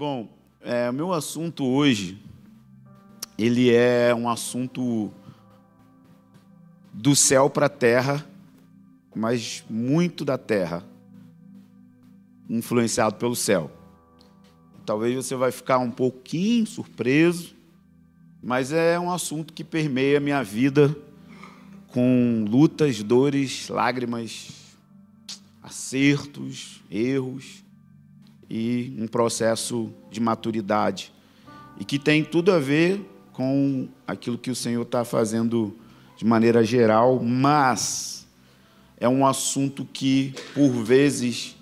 [0.00, 0.30] Bom,
[0.62, 2.18] é, o meu assunto hoje,
[3.36, 5.12] ele é um assunto
[6.90, 8.26] do céu para a terra,
[9.14, 10.82] mas muito da terra,
[12.48, 13.70] influenciado pelo céu.
[14.86, 17.54] Talvez você vai ficar um pouquinho surpreso,
[18.42, 20.96] mas é um assunto que permeia a minha vida
[21.88, 24.48] com lutas, dores, lágrimas,
[25.62, 27.68] acertos, erros
[28.50, 31.12] e um processo de maturidade.
[31.78, 33.00] E que tem tudo a ver
[33.32, 35.76] com aquilo que o Senhor está fazendo
[36.16, 38.26] de maneira geral, mas
[38.98, 41.56] é um assunto que, por vezes,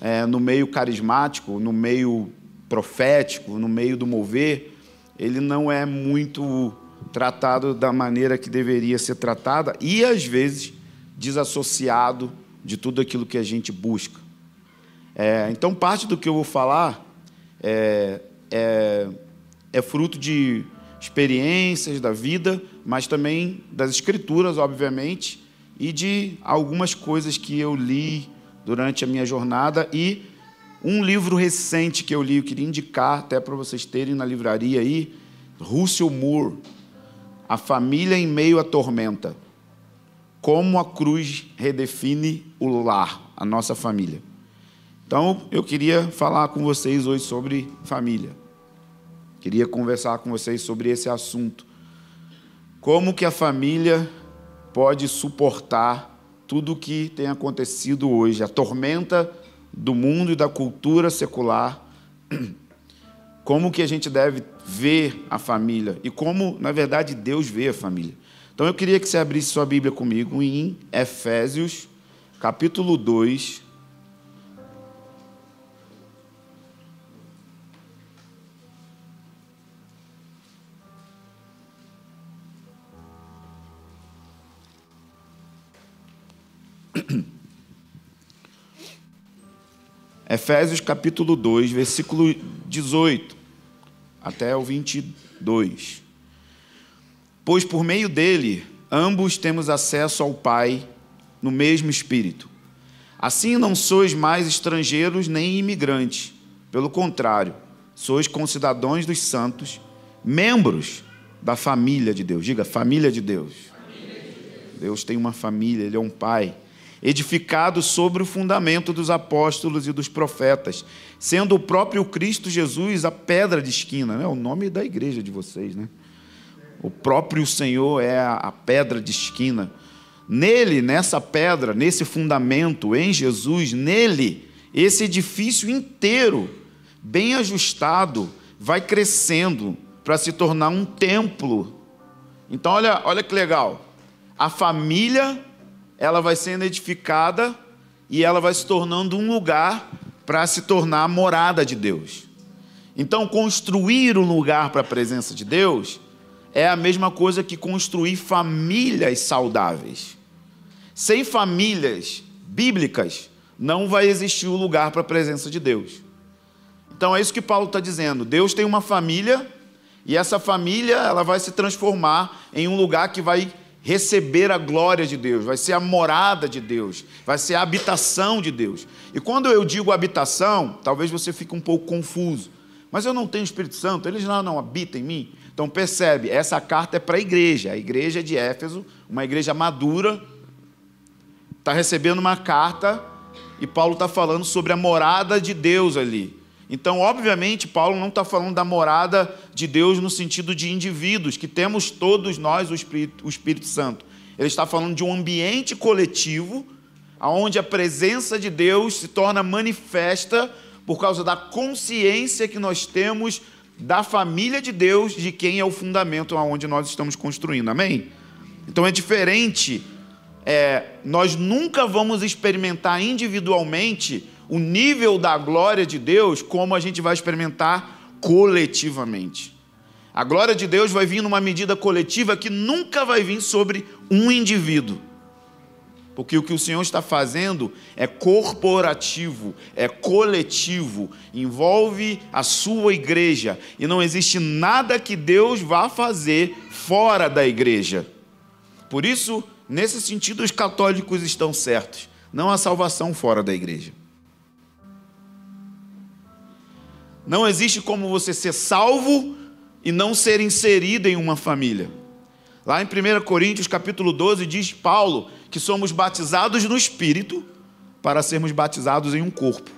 [0.00, 2.32] é, no meio carismático, no meio
[2.68, 4.74] profético, no meio do mover,
[5.18, 6.72] ele não é muito
[7.12, 10.72] tratado da maneira que deveria ser tratada e, às vezes,
[11.18, 12.32] desassociado
[12.64, 14.25] de tudo aquilo que a gente busca.
[15.18, 17.02] É, então, parte do que eu vou falar
[17.62, 18.20] é,
[18.50, 19.08] é,
[19.72, 20.62] é fruto de
[21.00, 25.42] experiências da vida, mas também das escrituras, obviamente,
[25.80, 28.28] e de algumas coisas que eu li
[28.64, 30.22] durante a minha jornada e
[30.84, 34.80] um livro recente que eu li, eu queria indicar até para vocês terem na livraria
[34.80, 35.14] aí,
[35.58, 36.58] Russell Moore,
[37.48, 39.34] A Família em Meio à Tormenta.
[40.42, 44.22] Como a cruz redefine o lar, a nossa família.
[45.06, 48.30] Então, eu queria falar com vocês hoje sobre família.
[49.40, 51.64] Queria conversar com vocês sobre esse assunto.
[52.80, 54.10] Como que a família
[54.72, 59.32] pode suportar tudo o que tem acontecido hoje, a tormenta
[59.72, 61.82] do mundo e da cultura secular.
[63.44, 67.72] Como que a gente deve ver a família e como, na verdade, Deus vê a
[67.72, 68.12] família.
[68.52, 71.88] Então eu queria que você abrisse sua Bíblia comigo em Efésios,
[72.40, 73.62] capítulo 2,
[90.28, 92.34] Efésios capítulo 2, versículo
[92.66, 93.36] 18
[94.20, 96.02] até o 22.
[97.44, 100.88] Pois por meio dele, ambos temos acesso ao Pai
[101.40, 102.48] no mesmo Espírito.
[103.18, 106.34] Assim não sois mais estrangeiros nem imigrantes,
[106.70, 107.54] pelo contrário,
[107.94, 109.80] sois concidadãos dos santos,
[110.24, 111.02] membros
[111.40, 112.44] da família de Deus.
[112.44, 113.54] Diga, família de Deus.
[113.70, 114.80] Família de Deus.
[114.80, 116.54] Deus tem uma família, Ele é um Pai
[117.06, 120.84] edificado sobre o fundamento dos apóstolos e dos profetas,
[121.20, 124.26] sendo o próprio Cristo Jesus a pedra de esquina, né?
[124.26, 125.76] o nome da igreja de vocês.
[125.76, 125.88] Né?
[126.82, 129.70] O próprio Senhor é a pedra de esquina.
[130.28, 136.50] Nele, nessa pedra, nesse fundamento, em Jesus, nele, esse edifício inteiro,
[137.00, 138.28] bem ajustado,
[138.58, 141.80] vai crescendo para se tornar um templo.
[142.50, 143.94] Então, olha, olha que legal.
[144.36, 145.45] A família
[145.98, 147.54] ela vai sendo edificada
[148.08, 149.90] e ela vai se tornando um lugar
[150.24, 152.24] para se tornar a morada de Deus.
[152.96, 156.00] Então, construir um lugar para a presença de Deus
[156.54, 160.16] é a mesma coisa que construir famílias saudáveis.
[160.94, 166.02] Sem famílias bíblicas, não vai existir um lugar para a presença de Deus.
[166.96, 168.24] Então é isso que Paulo está dizendo.
[168.24, 169.46] Deus tem uma família
[170.06, 173.52] e essa família ela vai se transformar em um lugar que vai
[173.86, 178.42] receber a glória de Deus, vai ser a morada de Deus, vai ser a habitação
[178.42, 178.84] de Deus.
[179.14, 182.50] E quando eu digo habitação, talvez você fique um pouco confuso.
[182.90, 185.32] Mas eu não tenho Espírito Santo, eles não, não habitam em mim.
[185.54, 190.20] Então percebe, essa carta é para a igreja, a igreja de Éfeso, uma igreja madura,
[191.60, 193.00] está recebendo uma carta
[193.60, 196.36] e Paulo está falando sobre a morada de Deus ali.
[196.68, 201.46] Então, obviamente, Paulo não está falando da morada de Deus no sentido de indivíduos, que
[201.46, 204.04] temos todos nós o Espírito, o Espírito Santo.
[204.36, 206.66] Ele está falando de um ambiente coletivo,
[207.20, 210.52] onde a presença de Deus se torna manifesta
[210.84, 213.40] por causa da consciência que nós temos
[213.78, 217.68] da família de Deus, de quem é o fundamento aonde nós estamos construindo.
[217.68, 218.10] Amém?
[218.68, 219.82] Então é diferente.
[220.44, 227.00] É, nós nunca vamos experimentar individualmente o nível da glória de Deus como a gente
[227.00, 229.56] vai experimentar coletivamente.
[230.14, 234.30] A glória de Deus vai vir numa medida coletiva que nunca vai vir sobre um
[234.30, 234.98] indivíduo.
[236.14, 243.58] Porque o que o Senhor está fazendo é corporativo, é coletivo, envolve a sua igreja.
[243.78, 248.06] E não existe nada que Deus vá fazer fora da igreja.
[248.88, 252.08] Por isso, nesse sentido, os católicos estão certos.
[252.32, 253.92] Não há salvação fora da igreja.
[257.26, 259.36] Não existe como você ser salvo
[259.84, 261.90] e não ser inserido em uma família.
[262.64, 267.44] Lá em 1 Coríntios capítulo 12 diz Paulo que somos batizados no Espírito
[268.00, 269.70] para sermos batizados em um corpo.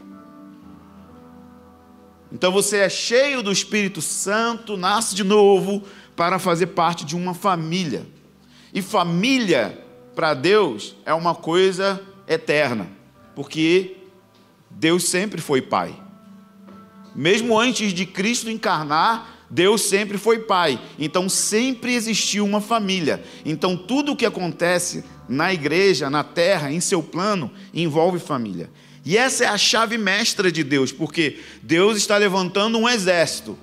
[2.30, 5.82] Então você é cheio do Espírito Santo, nasce de novo
[6.14, 8.06] para fazer parte de uma família.
[8.74, 9.82] E família,
[10.14, 12.86] para Deus, é uma coisa eterna,
[13.34, 13.96] porque
[14.70, 16.07] Deus sempre foi Pai.
[17.18, 20.80] Mesmo antes de Cristo encarnar, Deus sempre foi Pai.
[20.96, 23.24] Então sempre existiu uma família.
[23.44, 28.70] Então tudo o que acontece na igreja, na terra, em seu plano, envolve família.
[29.04, 33.58] E essa é a chave mestra de Deus, porque Deus está levantando um exército,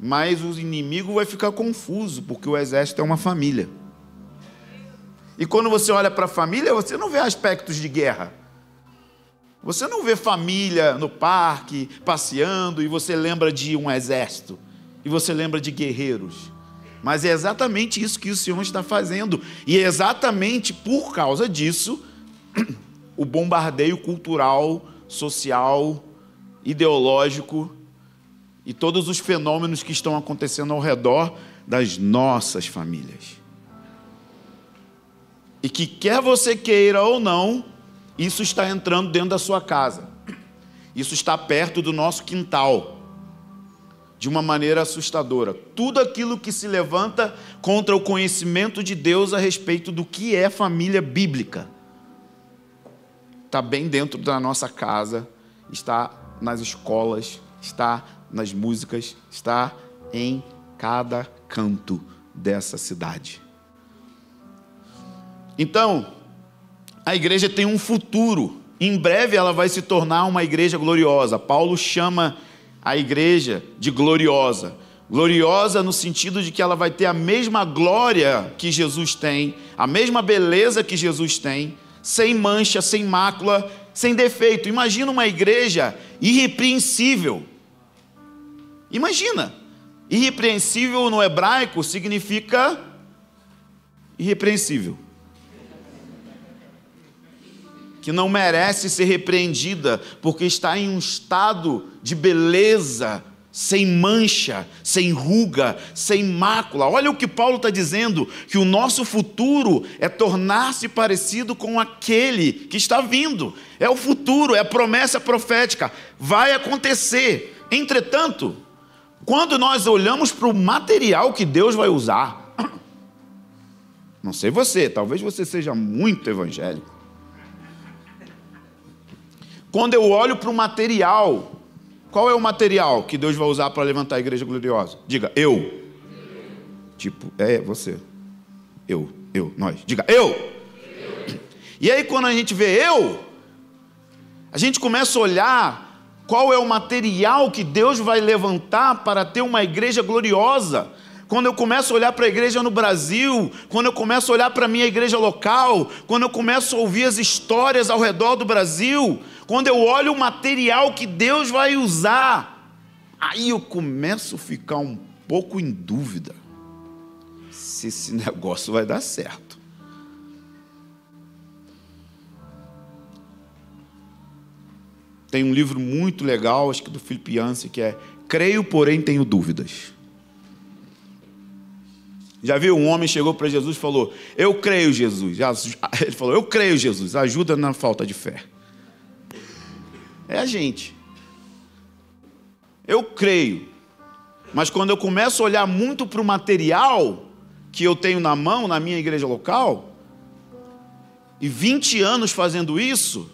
[0.00, 3.68] mas o inimigo vai ficar confuso, porque o exército é uma família.
[5.38, 8.32] E quando você olha para a família, você não vê aspectos de guerra.
[9.64, 14.58] Você não vê família no parque, passeando, e você lembra de um exército,
[15.02, 16.52] e você lembra de guerreiros.
[17.02, 19.40] Mas é exatamente isso que o Senhor está fazendo.
[19.66, 22.02] E é exatamente por causa disso
[23.16, 26.02] o bombardeio cultural, social,
[26.64, 27.74] ideológico
[28.64, 33.38] e todos os fenômenos que estão acontecendo ao redor das nossas famílias.
[35.62, 37.64] E que quer você queira ou não,
[38.16, 40.08] isso está entrando dentro da sua casa.
[40.94, 42.98] Isso está perto do nosso quintal.
[44.18, 45.52] De uma maneira assustadora.
[45.52, 50.48] Tudo aquilo que se levanta contra o conhecimento de Deus a respeito do que é
[50.48, 51.68] família bíblica
[53.54, 55.28] está bem dentro da nossa casa,
[55.70, 59.72] está nas escolas, está nas músicas, está
[60.12, 60.42] em
[60.76, 62.02] cada canto
[62.34, 63.40] dessa cidade.
[65.56, 66.14] Então,
[67.04, 68.60] a igreja tem um futuro.
[68.80, 71.38] Em breve ela vai se tornar uma igreja gloriosa.
[71.38, 72.36] Paulo chama
[72.82, 74.74] a igreja de gloriosa.
[75.10, 79.86] Gloriosa no sentido de que ela vai ter a mesma glória que Jesus tem, a
[79.86, 84.68] mesma beleza que Jesus tem, sem mancha, sem mácula, sem defeito.
[84.68, 87.42] Imagina uma igreja irrepreensível.
[88.90, 89.54] Imagina.
[90.08, 92.78] Irrepreensível no hebraico significa
[94.18, 94.98] irrepreensível
[98.04, 105.10] que não merece ser repreendida, porque está em um estado de beleza, sem mancha, sem
[105.10, 106.86] ruga, sem mácula.
[106.86, 112.52] Olha o que Paulo está dizendo: que o nosso futuro é tornar-se parecido com aquele
[112.52, 113.54] que está vindo.
[113.80, 115.90] É o futuro, é a promessa profética.
[116.20, 117.58] Vai acontecer.
[117.70, 118.54] Entretanto,
[119.24, 122.54] quando nós olhamos para o material que Deus vai usar,
[124.22, 126.93] não sei você, talvez você seja muito evangélico.
[129.74, 131.50] Quando eu olho para o material,
[132.12, 134.96] qual é o material que Deus vai usar para levantar a igreja gloriosa?
[135.04, 135.82] Diga, eu.
[136.96, 137.96] Tipo, é você.
[138.86, 139.80] Eu, eu, nós.
[139.84, 140.28] Diga, eu.
[140.28, 141.40] eu.
[141.80, 143.18] E aí, quando a gente vê eu,
[144.52, 149.40] a gente começa a olhar qual é o material que Deus vai levantar para ter
[149.40, 150.88] uma igreja gloriosa
[151.26, 154.50] quando eu começo a olhar para a igreja no Brasil, quando eu começo a olhar
[154.50, 158.44] para a minha igreja local, quando eu começo a ouvir as histórias ao redor do
[158.44, 162.76] Brasil, quando eu olho o material que Deus vai usar,
[163.20, 164.96] aí eu começo a ficar um
[165.28, 166.34] pouco em dúvida
[167.50, 169.58] se esse negócio vai dar certo.
[175.30, 179.92] Tem um livro muito legal, acho que do Yancey, que é Creio, porém tenho dúvidas.
[182.42, 182.76] Já viu?
[182.76, 185.38] Um homem chegou para Jesus e falou: Eu creio, Jesus.
[186.00, 187.16] Ele falou: Eu creio, Jesus.
[187.16, 188.42] Ajuda na falta de fé.
[190.28, 190.96] É a gente.
[192.86, 193.68] Eu creio.
[194.52, 197.26] Mas quando eu começo a olhar muito para o material
[197.72, 199.92] que eu tenho na mão, na minha igreja local,
[201.40, 203.30] e 20 anos fazendo isso,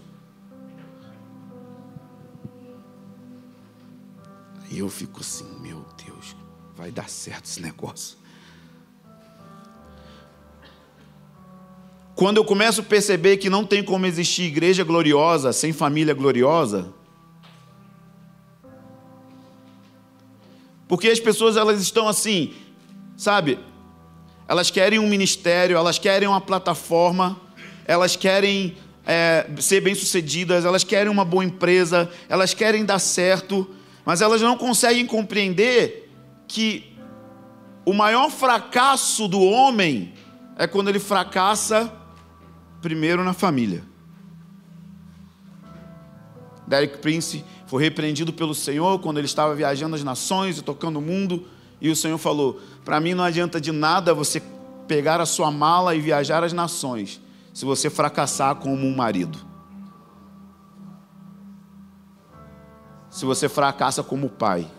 [4.70, 6.34] eu fico assim: Meu Deus,
[6.74, 8.19] vai dar certo esse negócio.
[12.20, 16.92] Quando eu começo a perceber que não tem como existir igreja gloriosa sem família gloriosa,
[20.86, 22.52] porque as pessoas elas estão assim,
[23.16, 23.58] sabe?
[24.46, 27.40] Elas querem um ministério, elas querem uma plataforma,
[27.86, 33.66] elas querem é, ser bem-sucedidas, elas querem uma boa empresa, elas querem dar certo,
[34.04, 36.12] mas elas não conseguem compreender
[36.46, 36.94] que
[37.82, 40.12] o maior fracasso do homem
[40.58, 41.98] é quando ele fracassa
[42.80, 43.82] primeiro na família.
[46.66, 51.02] Derek Prince foi repreendido pelo Senhor quando ele estava viajando as nações e tocando o
[51.02, 51.46] mundo.
[51.80, 54.42] E o Senhor falou: Para mim não adianta de nada você
[54.86, 57.20] pegar a sua mala e viajar as nações,
[57.52, 59.38] se você fracassar como um marido.
[63.08, 64.70] Se você fracassa como pai.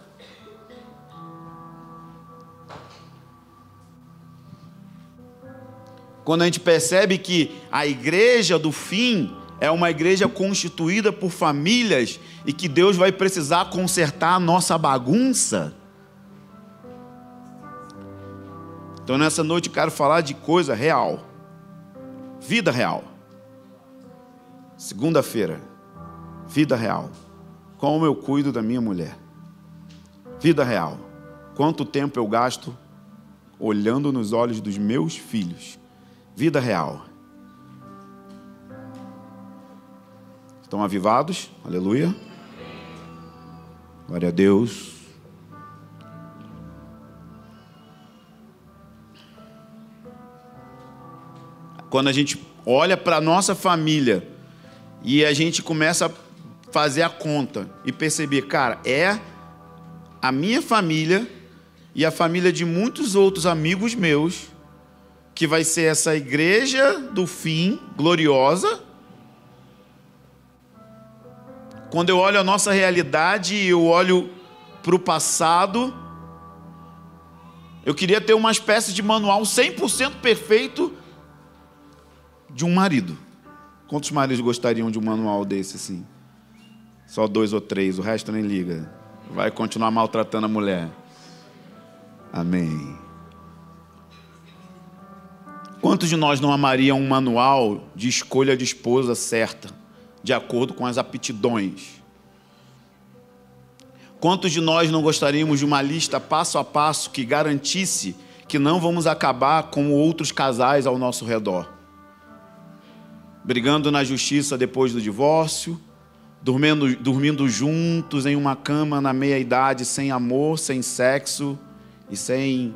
[6.24, 12.20] Quando a gente percebe que a igreja do fim é uma igreja constituída por famílias
[12.46, 15.74] e que Deus vai precisar consertar a nossa bagunça.
[19.04, 21.26] Então nessa noite eu quero falar de coisa real.
[22.40, 23.04] Vida real.
[24.78, 25.62] Segunda-feira.
[26.48, 27.12] Vida real.
[27.78, 29.18] Como eu cuido da minha mulher.
[30.40, 30.98] Vida real.
[31.56, 32.76] Quanto tempo eu gasto
[33.60, 35.81] olhando nos olhos dos meus filhos.
[36.36, 37.06] Vida real.
[40.62, 41.52] Estão avivados?
[41.66, 42.16] Aleluia.
[44.08, 44.94] Glória a Deus.
[51.90, 54.26] Quando a gente olha para a nossa família
[55.04, 56.12] e a gente começa a
[56.72, 59.20] fazer a conta e perceber, cara, é
[60.22, 61.30] a minha família
[61.94, 64.48] e a família de muitos outros amigos meus
[65.42, 68.80] que vai ser essa igreja do fim gloriosa.
[71.90, 74.30] Quando eu olho a nossa realidade e eu olho
[74.84, 75.92] para o passado,
[77.84, 80.94] eu queria ter uma espécie de manual 100% perfeito
[82.48, 83.18] de um marido.
[83.88, 86.06] Quantos maridos gostariam de um manual desse assim?
[87.08, 88.94] Só dois ou três, o resto nem liga.
[89.32, 90.88] Vai continuar maltratando a mulher.
[92.32, 93.01] Amém.
[95.82, 99.70] Quantos de nós não amariam um manual de escolha de esposa certa,
[100.24, 102.00] de acordo com as aptidões?
[104.20, 108.16] Quantos de nós não gostaríamos de uma lista passo a passo que garantisse
[108.48, 111.68] que não vamos acabar como outros casais ao nosso redor?
[113.44, 115.82] Brigando na justiça depois do divórcio,
[116.44, 121.58] dormindo, dormindo juntos em uma cama na meia-idade, sem amor, sem sexo
[122.08, 122.72] e sem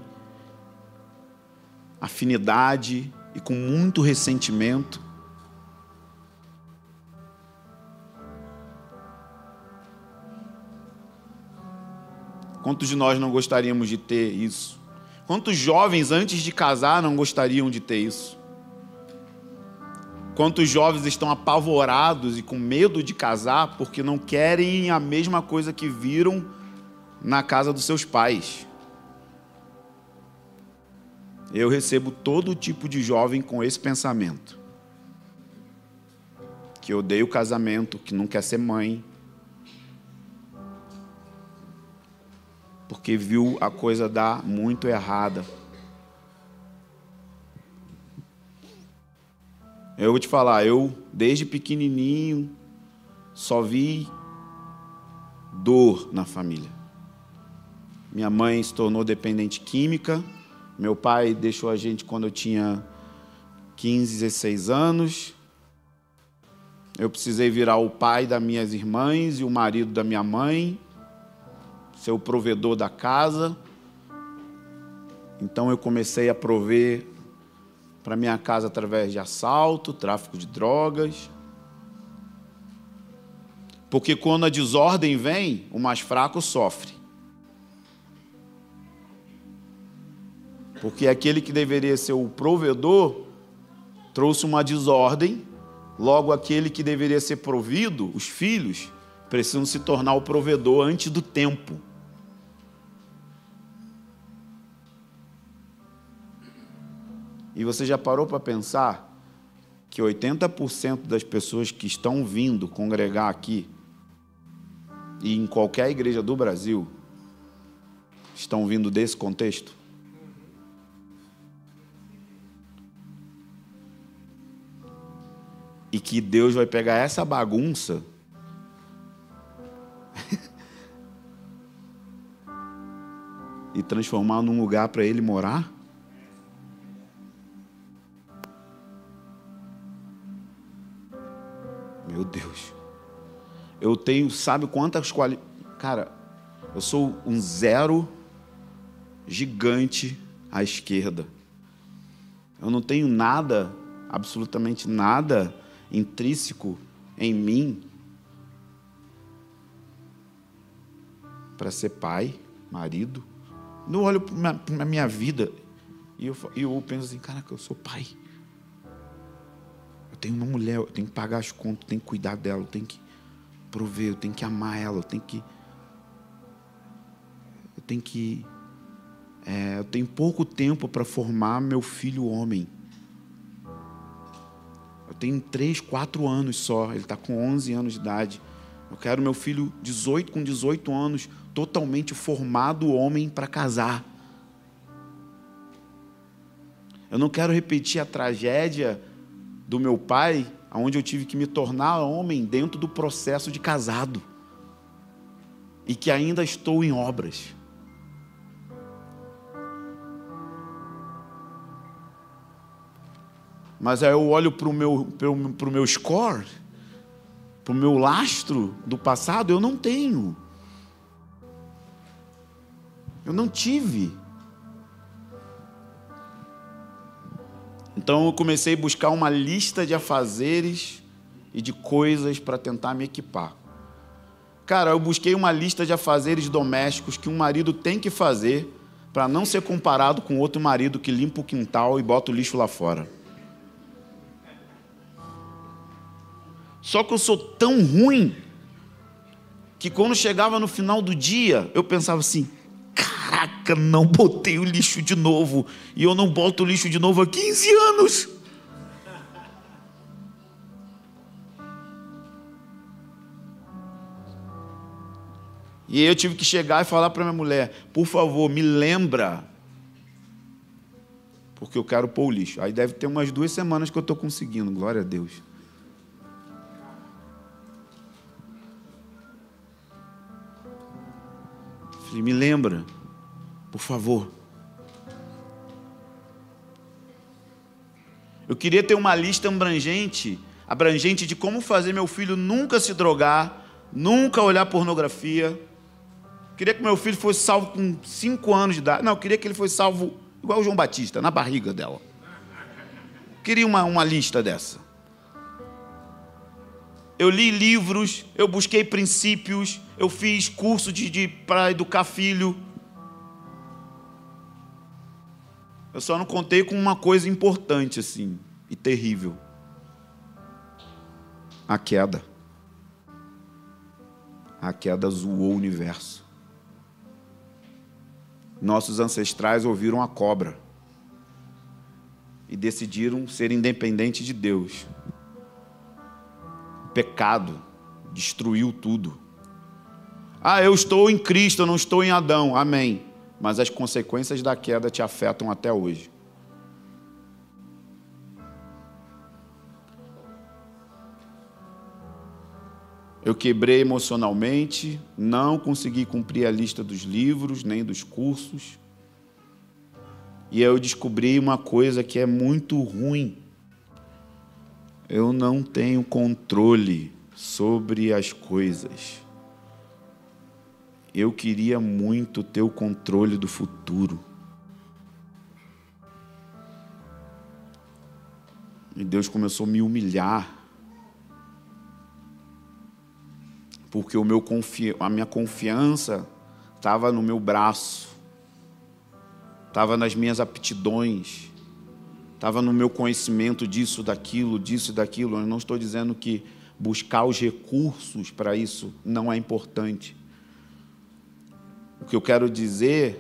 [2.05, 5.01] afinidade e com muito ressentimento.
[12.63, 14.79] Quantos de nós não gostaríamos de ter isso?
[15.27, 18.37] Quantos jovens antes de casar não gostariam de ter isso?
[20.35, 25.71] Quantos jovens estão apavorados e com medo de casar porque não querem a mesma coisa
[25.71, 26.45] que viram
[27.21, 28.67] na casa dos seus pais?
[31.55, 34.59] Eu recebo todo tipo de jovem com esse pensamento.
[36.81, 39.01] Que odeia o casamento, que não quer ser mãe.
[42.89, 45.45] Porque viu a coisa dar muito errada.
[49.97, 52.53] Eu vou te falar, eu desde pequenininho
[53.33, 54.09] só vi
[55.53, 56.69] dor na família.
[58.11, 60.21] Minha mãe se tornou dependente química
[60.77, 62.83] meu pai deixou a gente quando eu tinha
[63.77, 65.33] 15, 16 anos.
[66.97, 70.79] Eu precisei virar o pai das minhas irmãs e o marido da minha mãe,
[71.97, 73.55] ser o provedor da casa.
[75.41, 77.05] Então eu comecei a prover
[78.03, 81.29] para minha casa através de assalto, tráfico de drogas.
[83.89, 86.94] Porque quando a desordem vem, o mais fraco sofre.
[90.85, 93.23] Porque aquele que deveria ser o provedor
[94.13, 95.43] trouxe uma desordem,
[95.97, 98.91] logo aquele que deveria ser provido, os filhos,
[99.27, 101.81] precisam se tornar o provedor antes do tempo.
[107.55, 109.11] E você já parou para pensar
[109.89, 113.67] que 80% das pessoas que estão vindo congregar aqui
[115.23, 116.87] e em qualquer igreja do Brasil
[118.35, 119.74] estão vindo desse contexto?
[125.95, 128.03] E que Deus vai pegar essa bagunça
[133.73, 135.71] e transformar num lugar para ele morar?
[142.09, 142.73] Meu Deus.
[143.79, 145.47] Eu tenho, sabe quantas qualidades.
[145.79, 146.11] Cara,
[146.75, 148.05] eu sou um zero
[149.25, 150.19] gigante
[150.51, 151.25] à esquerda.
[152.61, 153.71] Eu não tenho nada,
[154.09, 155.55] absolutamente nada
[155.91, 156.77] intrínseco
[157.17, 157.81] em mim
[161.57, 162.39] para ser pai,
[162.71, 163.23] marido.
[163.87, 165.51] Não olho para a minha vida
[166.17, 168.05] e eu, eu penso assim: caraca, eu sou pai.
[170.11, 172.61] Eu tenho uma mulher, eu tenho que pagar as contas, eu tenho que cuidar dela,
[172.61, 172.99] eu tenho que
[173.69, 175.43] prover, eu tenho que amar ela, eu tenho que.
[177.75, 178.45] Eu tenho que.
[179.45, 182.67] É, eu tenho pouco tempo para formar meu filho homem.
[185.07, 188.41] Eu tenho 3, 4 anos só, ele está com 11 anos de idade.
[188.89, 194.03] Eu quero meu filho 18 com 18 anos, totalmente formado homem para casar.
[197.09, 199.01] Eu não quero repetir a tragédia
[199.67, 204.21] do meu pai, onde eu tive que me tornar homem dentro do processo de casado.
[205.87, 207.55] E que ainda estou em obras.
[213.79, 215.07] Mas aí eu olho para o meu,
[215.57, 216.45] pro meu score,
[217.63, 220.35] para o meu lastro do passado, eu não tenho.
[223.25, 224.11] Eu não tive.
[227.97, 231.01] Então eu comecei a buscar uma lista de afazeres
[231.53, 233.55] e de coisas para tentar me equipar.
[234.65, 238.71] Cara, eu busquei uma lista de afazeres domésticos que um marido tem que fazer
[239.13, 242.57] para não ser comparado com outro marido que limpa o quintal e bota o lixo
[242.57, 243.14] lá fora.
[246.85, 248.35] Só que eu sou tão ruim
[249.79, 252.47] que quando chegava no final do dia, eu pensava assim:
[252.93, 255.65] Caraca, não botei o lixo de novo.
[255.95, 258.29] E eu não boto o lixo de novo há 15 anos.
[265.87, 269.43] E eu tive que chegar e falar para minha mulher: por favor, me lembra.
[271.55, 272.61] Porque eu quero pôr o lixo.
[272.61, 275.41] Aí deve ter umas duas semanas que eu estou conseguindo, glória a Deus.
[282.21, 282.85] Me lembra
[283.71, 284.31] por favor.
[288.47, 293.65] Eu queria ter uma lista abrangente, abrangente de como fazer meu filho nunca se drogar,
[293.91, 295.59] nunca olhar pornografia.
[296.55, 299.03] Queria que meu filho fosse salvo com 5 anos de idade.
[299.03, 301.99] Não, eu queria que ele fosse salvo igual o João Batista, na barriga dela.
[303.43, 304.84] Queria uma, uma lista dessa.
[307.17, 312.57] Eu li livros, eu busquei princípios, eu fiz curso de, de para educar filho.
[315.93, 318.37] Eu só não contei com uma coisa importante assim
[318.69, 319.37] e terrível.
[321.65, 322.21] A queda.
[324.61, 326.25] A queda zoou o universo.
[328.61, 330.57] Nossos ancestrais ouviram a cobra
[332.49, 334.85] e decidiram ser independentes de Deus.
[336.95, 337.61] Pecado
[338.11, 339.19] destruiu tudo.
[340.41, 342.55] Ah, eu estou em Cristo, eu não estou em Adão.
[342.55, 343.05] Amém
[343.39, 346.09] mas as consequências da queda te afetam até hoje.
[353.23, 358.77] Eu quebrei emocionalmente, não consegui cumprir a lista dos livros nem dos cursos.
[360.51, 363.37] E eu descobri uma coisa que é muito ruim.
[365.07, 369.25] Eu não tenho controle sobre as coisas
[371.15, 374.19] eu queria muito ter o controle do futuro.
[378.93, 380.45] E Deus começou a me humilhar.
[383.89, 384.93] Porque o meu confi...
[384.99, 386.27] a minha confiança
[386.75, 388.09] estava no meu braço,
[389.69, 391.49] estava nas minhas aptidões,
[392.45, 395.39] estava no meu conhecimento disso, daquilo, disso e daquilo.
[395.39, 396.45] Eu não estou dizendo que
[396.77, 400.15] buscar os recursos para isso não é importante.
[401.99, 403.19] O que eu quero dizer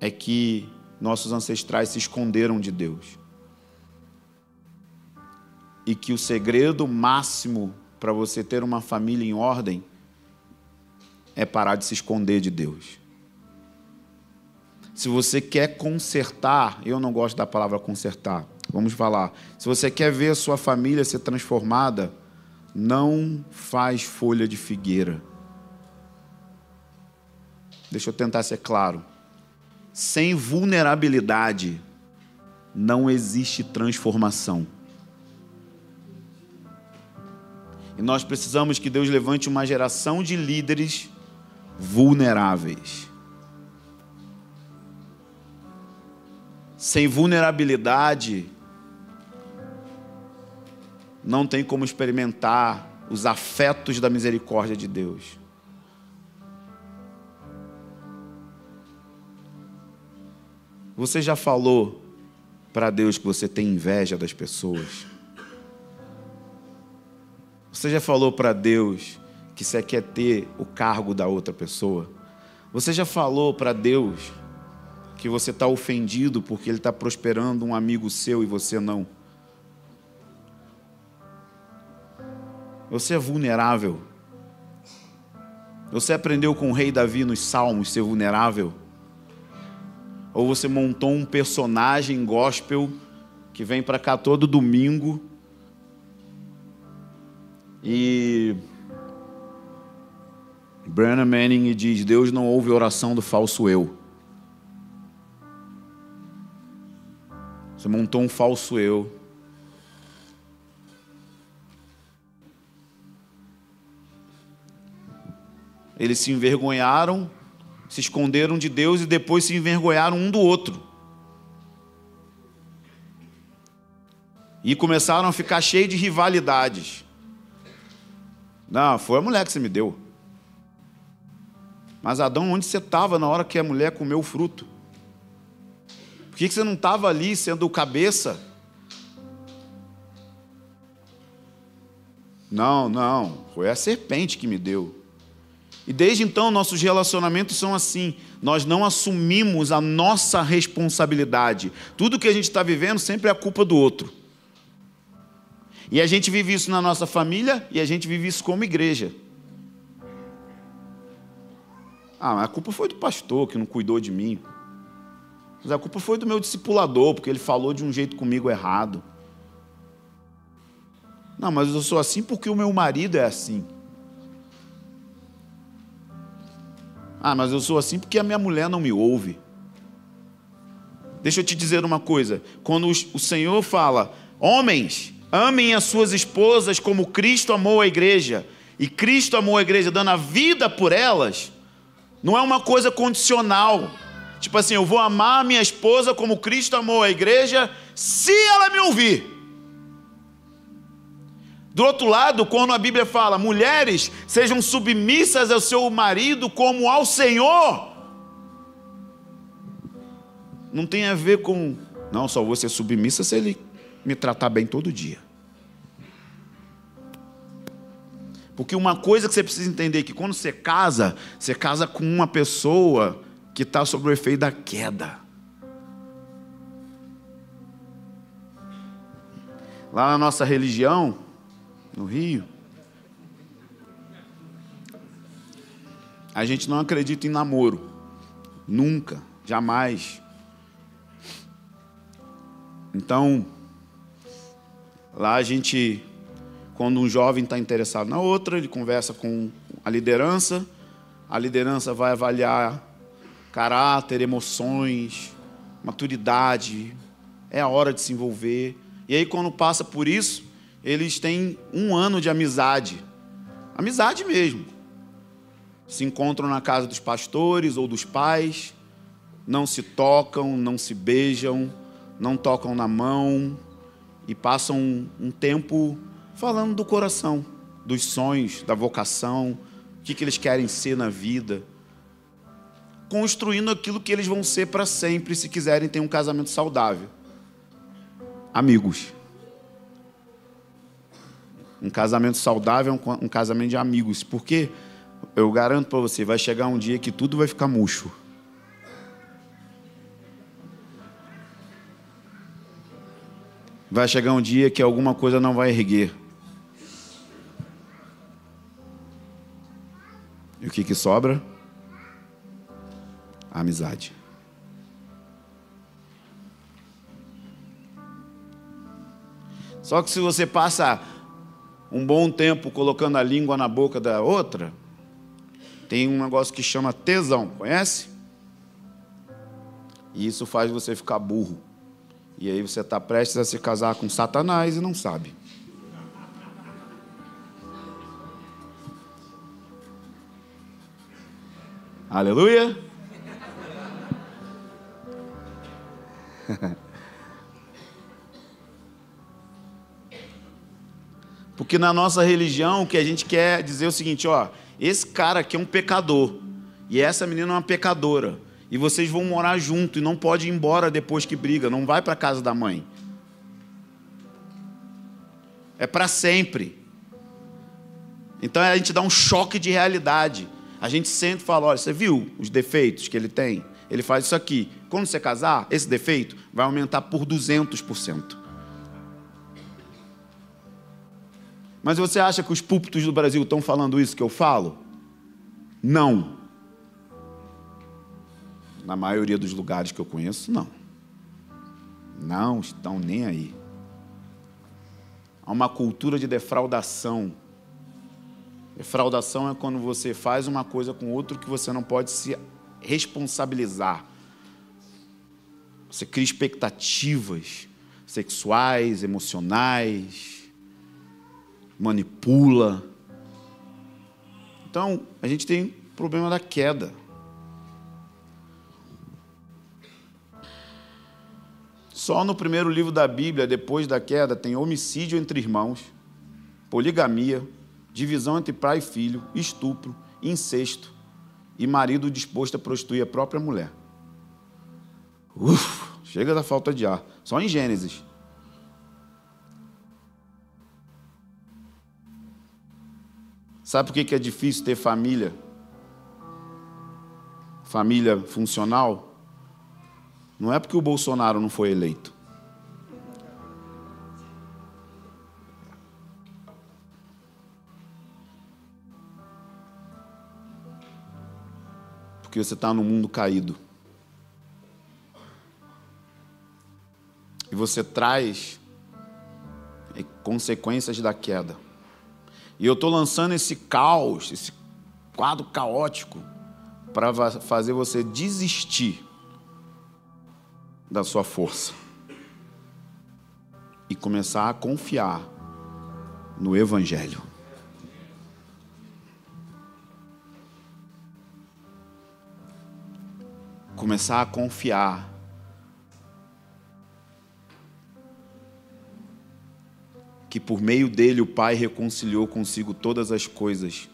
[0.00, 0.66] é que
[0.98, 3.18] nossos ancestrais se esconderam de Deus.
[5.84, 9.84] E que o segredo máximo para você ter uma família em ordem
[11.36, 12.99] é parar de se esconder de Deus.
[15.00, 19.32] Se você quer consertar, eu não gosto da palavra consertar, vamos falar.
[19.58, 22.12] Se você quer ver a sua família ser transformada,
[22.74, 25.22] não faz folha de figueira
[27.90, 29.02] Deixa eu tentar ser claro.
[29.90, 31.80] Sem vulnerabilidade
[32.74, 34.66] não existe transformação.
[37.96, 41.08] E nós precisamos que Deus levante uma geração de líderes
[41.78, 43.09] vulneráveis.
[46.80, 48.48] sem vulnerabilidade,
[51.22, 55.38] não tem como experimentar os afetos da misericórdia de Deus.
[60.96, 62.02] Você já falou
[62.72, 65.04] para Deus que você tem inveja das pessoas?
[67.70, 69.20] Você já falou para Deus
[69.54, 72.10] que você quer ter o cargo da outra pessoa?
[72.72, 74.32] Você já falou para Deus
[75.20, 79.06] que você está ofendido porque Ele está prosperando um amigo seu e você não?
[82.90, 84.00] Você é vulnerável.
[85.92, 88.72] Você aprendeu com o rei Davi nos Salmos ser vulnerável?
[90.32, 92.88] Ou você montou um personagem gospel
[93.52, 95.20] que vem para cá todo domingo
[97.84, 98.56] e
[100.86, 103.99] Brennan Manning diz: Deus não ouve oração do falso eu.
[107.80, 109.10] Você montou um falso eu.
[115.98, 117.30] Eles se envergonharam,
[117.88, 120.78] se esconderam de Deus e depois se envergonharam um do outro.
[124.62, 127.02] E começaram a ficar cheios de rivalidades.
[128.70, 129.98] Não, foi a mulher que você me deu.
[132.02, 134.69] Mas Adão, onde você estava na hora que a mulher comeu o fruto?
[136.40, 138.40] Por que você não estava ali sendo o cabeça?
[142.50, 145.04] Não, não, foi a serpente que me deu.
[145.86, 148.16] E desde então nossos relacionamentos são assim.
[148.40, 151.70] Nós não assumimos a nossa responsabilidade.
[151.94, 154.10] Tudo que a gente está vivendo sempre é a culpa do outro.
[155.90, 159.12] E a gente vive isso na nossa família e a gente vive isso como igreja.
[162.18, 164.40] Ah, mas a culpa foi do pastor que não cuidou de mim.
[165.62, 169.02] Mas a culpa foi do meu discipulador, porque ele falou de um jeito comigo errado.
[171.38, 173.64] Não, mas eu sou assim porque o meu marido é assim.
[177.22, 179.38] Ah, mas eu sou assim porque a minha mulher não me ouve.
[181.22, 186.80] Deixa eu te dizer uma coisa: quando o Senhor fala, homens, Amem as suas esposas
[186.80, 188.44] como Cristo amou a igreja.
[188.78, 191.52] E Cristo amou a igreja dando a vida por elas.
[192.22, 193.90] Não é uma coisa condicional.
[194.40, 198.78] Tipo assim, eu vou amar minha esposa como Cristo amou a igreja, se ela me
[198.80, 199.38] ouvir.
[201.74, 207.04] Do outro lado, quando a Bíblia fala, mulheres sejam submissas ao seu marido como ao
[207.04, 207.90] Senhor,
[210.72, 211.76] não tem a ver com,
[212.10, 213.58] não, só vou ser submissa se ele
[214.04, 215.18] me tratar bem todo dia.
[218.56, 222.04] Porque uma coisa que você precisa entender é que quando você casa, você casa com
[222.04, 223.22] uma pessoa
[223.54, 225.18] que está sob o efeito da queda.
[229.92, 231.18] Lá na nossa religião,
[231.96, 232.44] no Rio,
[236.34, 237.90] a gente não acredita em namoro.
[238.66, 240.22] Nunca, jamais.
[242.94, 243.44] Então,
[245.16, 246.02] Lá a gente,
[246.74, 249.50] quando um jovem está interessado na outra, ele conversa com
[249.84, 250.64] a liderança,
[251.28, 252.82] a liderança vai avaliar
[253.52, 255.34] caráter, emoções,
[255.82, 256.96] maturidade,
[257.50, 258.76] é a hora de se envolver.
[259.08, 260.44] E aí, quando passa por isso,
[260.84, 263.02] eles têm um ano de amizade,
[263.76, 264.64] amizade mesmo.
[265.86, 268.72] Se encontram na casa dos pastores ou dos pais,
[269.46, 271.72] não se tocam, não se beijam,
[272.18, 273.58] não tocam na mão,
[274.28, 275.98] e passam um, um tempo
[276.34, 277.44] falando do coração,
[277.84, 279.58] dos sonhos, da vocação,
[279.98, 281.64] o que, que eles querem ser na vida,
[283.10, 287.08] construindo aquilo que eles vão ser para sempre se quiserem ter um casamento saudável.
[288.54, 289.12] Amigos.
[291.82, 294.70] Um casamento saudável é um, casamento de amigos, porque
[295.36, 298.10] eu garanto para você, vai chegar um dia que tudo vai ficar murcho.
[303.90, 306.14] vai chegar um dia que alguma coisa não vai erguer.
[310.60, 311.42] E o que, que sobra?
[313.50, 314.12] A amizade.
[319.82, 321.00] Só que se você passa
[321.90, 324.72] um bom tempo colocando a língua na boca da outra,
[325.88, 328.08] tem um negócio que chama tesão, conhece?
[330.14, 331.58] E isso faz você ficar burro.
[332.38, 335.34] E aí você está prestes a se casar com Satanás e não sabe.
[342.08, 342.89] Aleluia!
[351.56, 355.06] Porque na nossa religião o que a gente quer dizer é o seguinte, ó, esse
[355.06, 356.36] cara aqui é um pecador
[356.88, 358.40] e essa menina é uma pecadora.
[358.70, 362.00] E vocês vão morar junto e não pode ir embora depois que briga, não vai
[362.00, 362.86] para casa da mãe.
[365.78, 366.78] É para sempre.
[368.42, 370.48] Então a gente dá um choque de realidade.
[370.80, 373.64] A gente sente e fala: olha, você viu os defeitos que ele tem?
[373.90, 374.68] Ele faz isso aqui.
[374.90, 378.36] Quando você casar, esse defeito vai aumentar por 200%.
[381.80, 384.78] Mas você acha que os púlpitos do Brasil estão falando isso que eu falo?
[385.80, 386.36] Não.
[388.84, 390.66] Na maioria dos lugares que eu conheço, não.
[392.20, 393.54] Não estão nem aí.
[395.46, 397.32] Há uma cultura de defraudação.
[398.76, 402.36] Defraudação é quando você faz uma coisa com outro que você não pode se
[402.80, 404.09] responsabilizar.
[405.90, 407.68] Você cria expectativas
[408.06, 410.50] sexuais, emocionais,
[411.78, 412.84] manipula.
[414.68, 416.92] Então, a gente tem problema da queda.
[421.92, 425.80] Só no primeiro livro da Bíblia, depois da queda, tem homicídio entre irmãos,
[426.70, 427.46] poligamia,
[427.92, 430.92] divisão entre pai e filho, estupro, incesto
[431.58, 433.79] e marido disposto a prostituir a própria mulher.
[435.34, 437.02] Uf, chega da falta de ar.
[437.24, 438.04] Só em Gênesis.
[443.62, 445.32] Sabe por que é difícil ter família?
[447.62, 449.14] Família funcional?
[450.40, 452.12] Não é porque o Bolsonaro não foi eleito.
[462.22, 463.54] Porque você está no mundo caído.
[467.50, 468.60] E você traz
[470.22, 471.56] consequências da queda.
[472.58, 474.52] E eu estou lançando esse caos, esse
[475.16, 476.22] quadro caótico,
[476.92, 479.04] para fazer você desistir
[480.90, 481.72] da sua força
[483.88, 485.20] e começar a confiar
[486.38, 487.22] no Evangelho.
[493.74, 495.09] Começar a confiar
[500.30, 503.90] que por meio dele o Pai reconciliou consigo todas as coisas.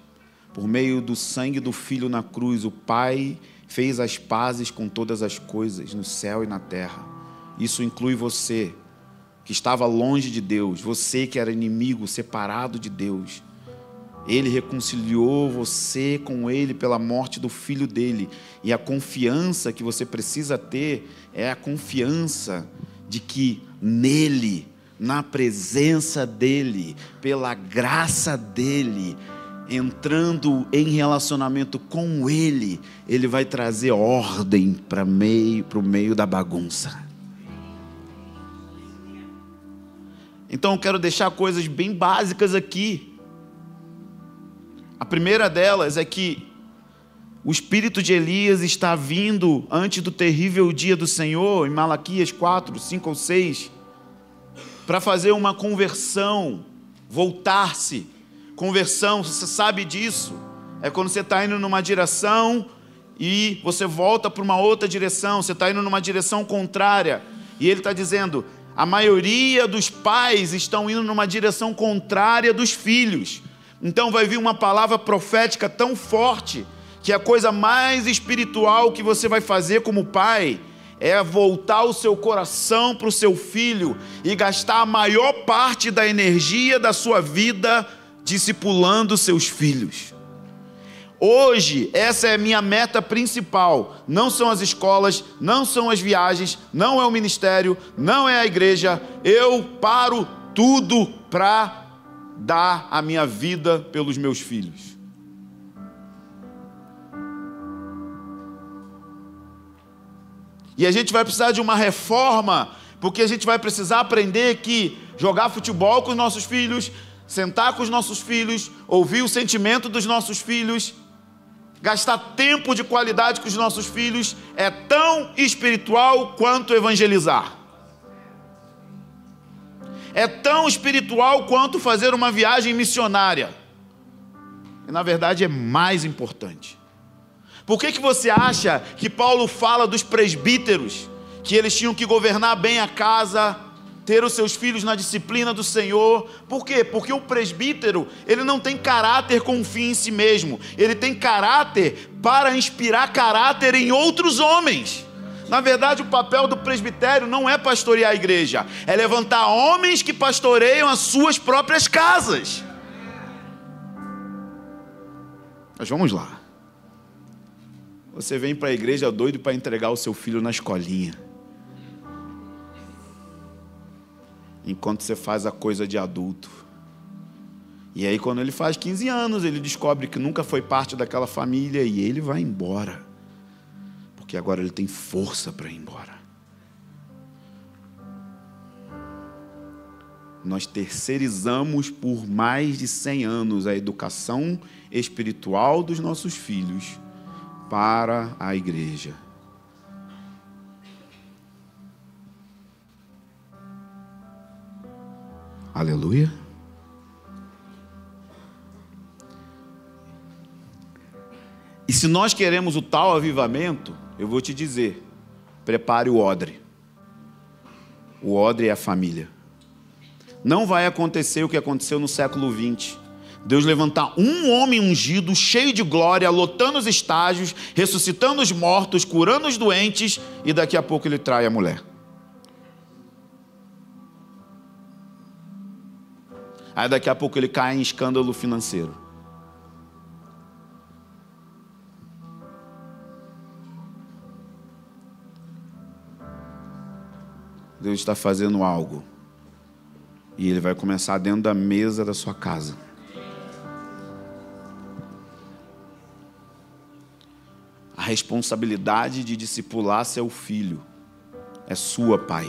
[0.53, 5.23] Por meio do sangue do Filho na cruz, o Pai fez as pazes com todas
[5.23, 7.05] as coisas, no céu e na terra.
[7.59, 8.73] Isso inclui você,
[9.45, 13.43] que estava longe de Deus, você que era inimigo, separado de Deus.
[14.29, 18.29] Ele reconciliou você com Ele pela morte do filho dele.
[18.63, 22.69] E a confiança que você precisa ter é a confiança
[23.09, 24.67] de que nele,
[24.99, 29.17] na presença dele, pela graça dele,
[29.69, 37.05] entrando em relacionamento com Ele, Ele vai trazer ordem para meio, o meio da bagunça.
[40.49, 43.19] Então eu quero deixar coisas bem básicas aqui.
[44.99, 46.47] A primeira delas é que
[47.45, 52.79] o espírito de Elias está vindo antes do terrível dia do Senhor, em Malaquias 4,
[52.79, 53.71] 5 ou 6,
[54.87, 56.65] para fazer uma conversão,
[57.09, 58.07] voltar-se
[58.57, 60.35] Conversão, você sabe disso.
[60.81, 62.65] É quando você está indo numa direção
[63.21, 67.23] e você volta para uma outra direção, você está indo numa direção contrária.
[67.61, 73.43] E ele está dizendo: a maioria dos pais estão indo numa direção contrária dos filhos.
[73.83, 76.67] Então vai vir uma palavra profética tão forte
[77.03, 80.59] que a coisa mais espiritual que você vai fazer como pai
[80.99, 86.07] é voltar o seu coração para o seu filho e gastar a maior parte da
[86.07, 87.87] energia da sua vida
[88.25, 90.15] discipulando seus filhos.
[91.19, 93.97] Hoje, essa é a minha meta principal.
[94.07, 98.47] Não são as escolas, não são as viagens, não é o ministério, não é a
[98.47, 99.01] igreja.
[99.25, 101.87] Eu paro tudo para
[102.37, 104.96] dar a minha vida pelos meus filhos.
[110.77, 114.99] E a gente vai precisar de uma reforma, porque a gente vai precisar aprender que
[115.17, 116.91] jogar futebol com os nossos filhos,
[117.27, 120.95] sentar com os nossos filhos, ouvir o sentimento dos nossos filhos,
[121.81, 127.55] gastar tempo de qualidade com os nossos filhos é tão espiritual quanto evangelizar.
[130.13, 133.55] É tão espiritual quanto fazer uma viagem missionária.
[134.89, 136.79] E na verdade é mais importante.
[137.67, 141.11] Por que, que você acha que Paulo fala dos presbíteros,
[141.43, 143.57] que eles tinham que governar bem a casa,
[144.07, 146.31] ter os seus filhos na disciplina do Senhor.
[146.49, 146.85] Por quê?
[146.85, 150.61] Porque o presbítero, ele não tem caráter com fim em si mesmo.
[150.79, 155.05] Ele tem caráter para inspirar caráter em outros homens.
[155.49, 160.13] Na verdade, o papel do presbitério não é pastorear a igreja, é levantar homens que
[160.13, 162.65] pastoreiam as suas próprias casas.
[165.79, 166.36] Mas vamos lá.
[168.17, 171.27] Você vem para a igreja doido para entregar o seu filho na escolinha.
[174.67, 176.51] enquanto você faz a coisa de adulto.
[177.95, 181.83] E aí, quando ele faz 15 anos, ele descobre que nunca foi parte daquela família
[181.83, 183.01] e ele vai embora.
[184.17, 186.17] Porque agora ele tem força para ir embora.
[190.45, 196.99] Nós terceirizamos por mais de 100 anos a educação espiritual dos nossos filhos
[197.69, 199.15] para a igreja.
[205.75, 206.33] Aleluia.
[211.89, 215.05] E se nós queremos o tal avivamento, eu vou te dizer:
[215.65, 216.61] prepare o odre.
[218.23, 219.29] O odre é a família.
[220.43, 222.99] Não vai acontecer o que aconteceu no século XX.
[223.47, 229.47] Deus levantar um homem ungido, cheio de glória, lotando os estágios, ressuscitando os mortos, curando
[229.47, 231.81] os doentes, e daqui a pouco ele trai a mulher.
[236.75, 238.97] Aí daqui a pouco ele cai em escândalo financeiro.
[247.81, 249.05] Deus está fazendo algo.
[250.37, 252.86] E ele vai começar dentro da mesa da sua casa.
[258.07, 260.81] Responsabilidade de discipular seu filho
[261.67, 262.47] é sua, pai.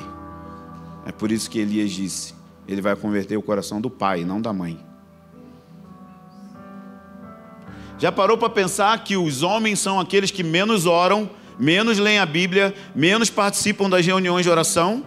[1.04, 2.36] É por isso que Elias disse:
[2.67, 4.80] ele vai converter o coração do pai, não da mãe.
[7.98, 12.26] Já parou para pensar que os homens são aqueles que menos oram, menos leem a
[12.28, 15.04] Bíblia, menos participam das reuniões de oração?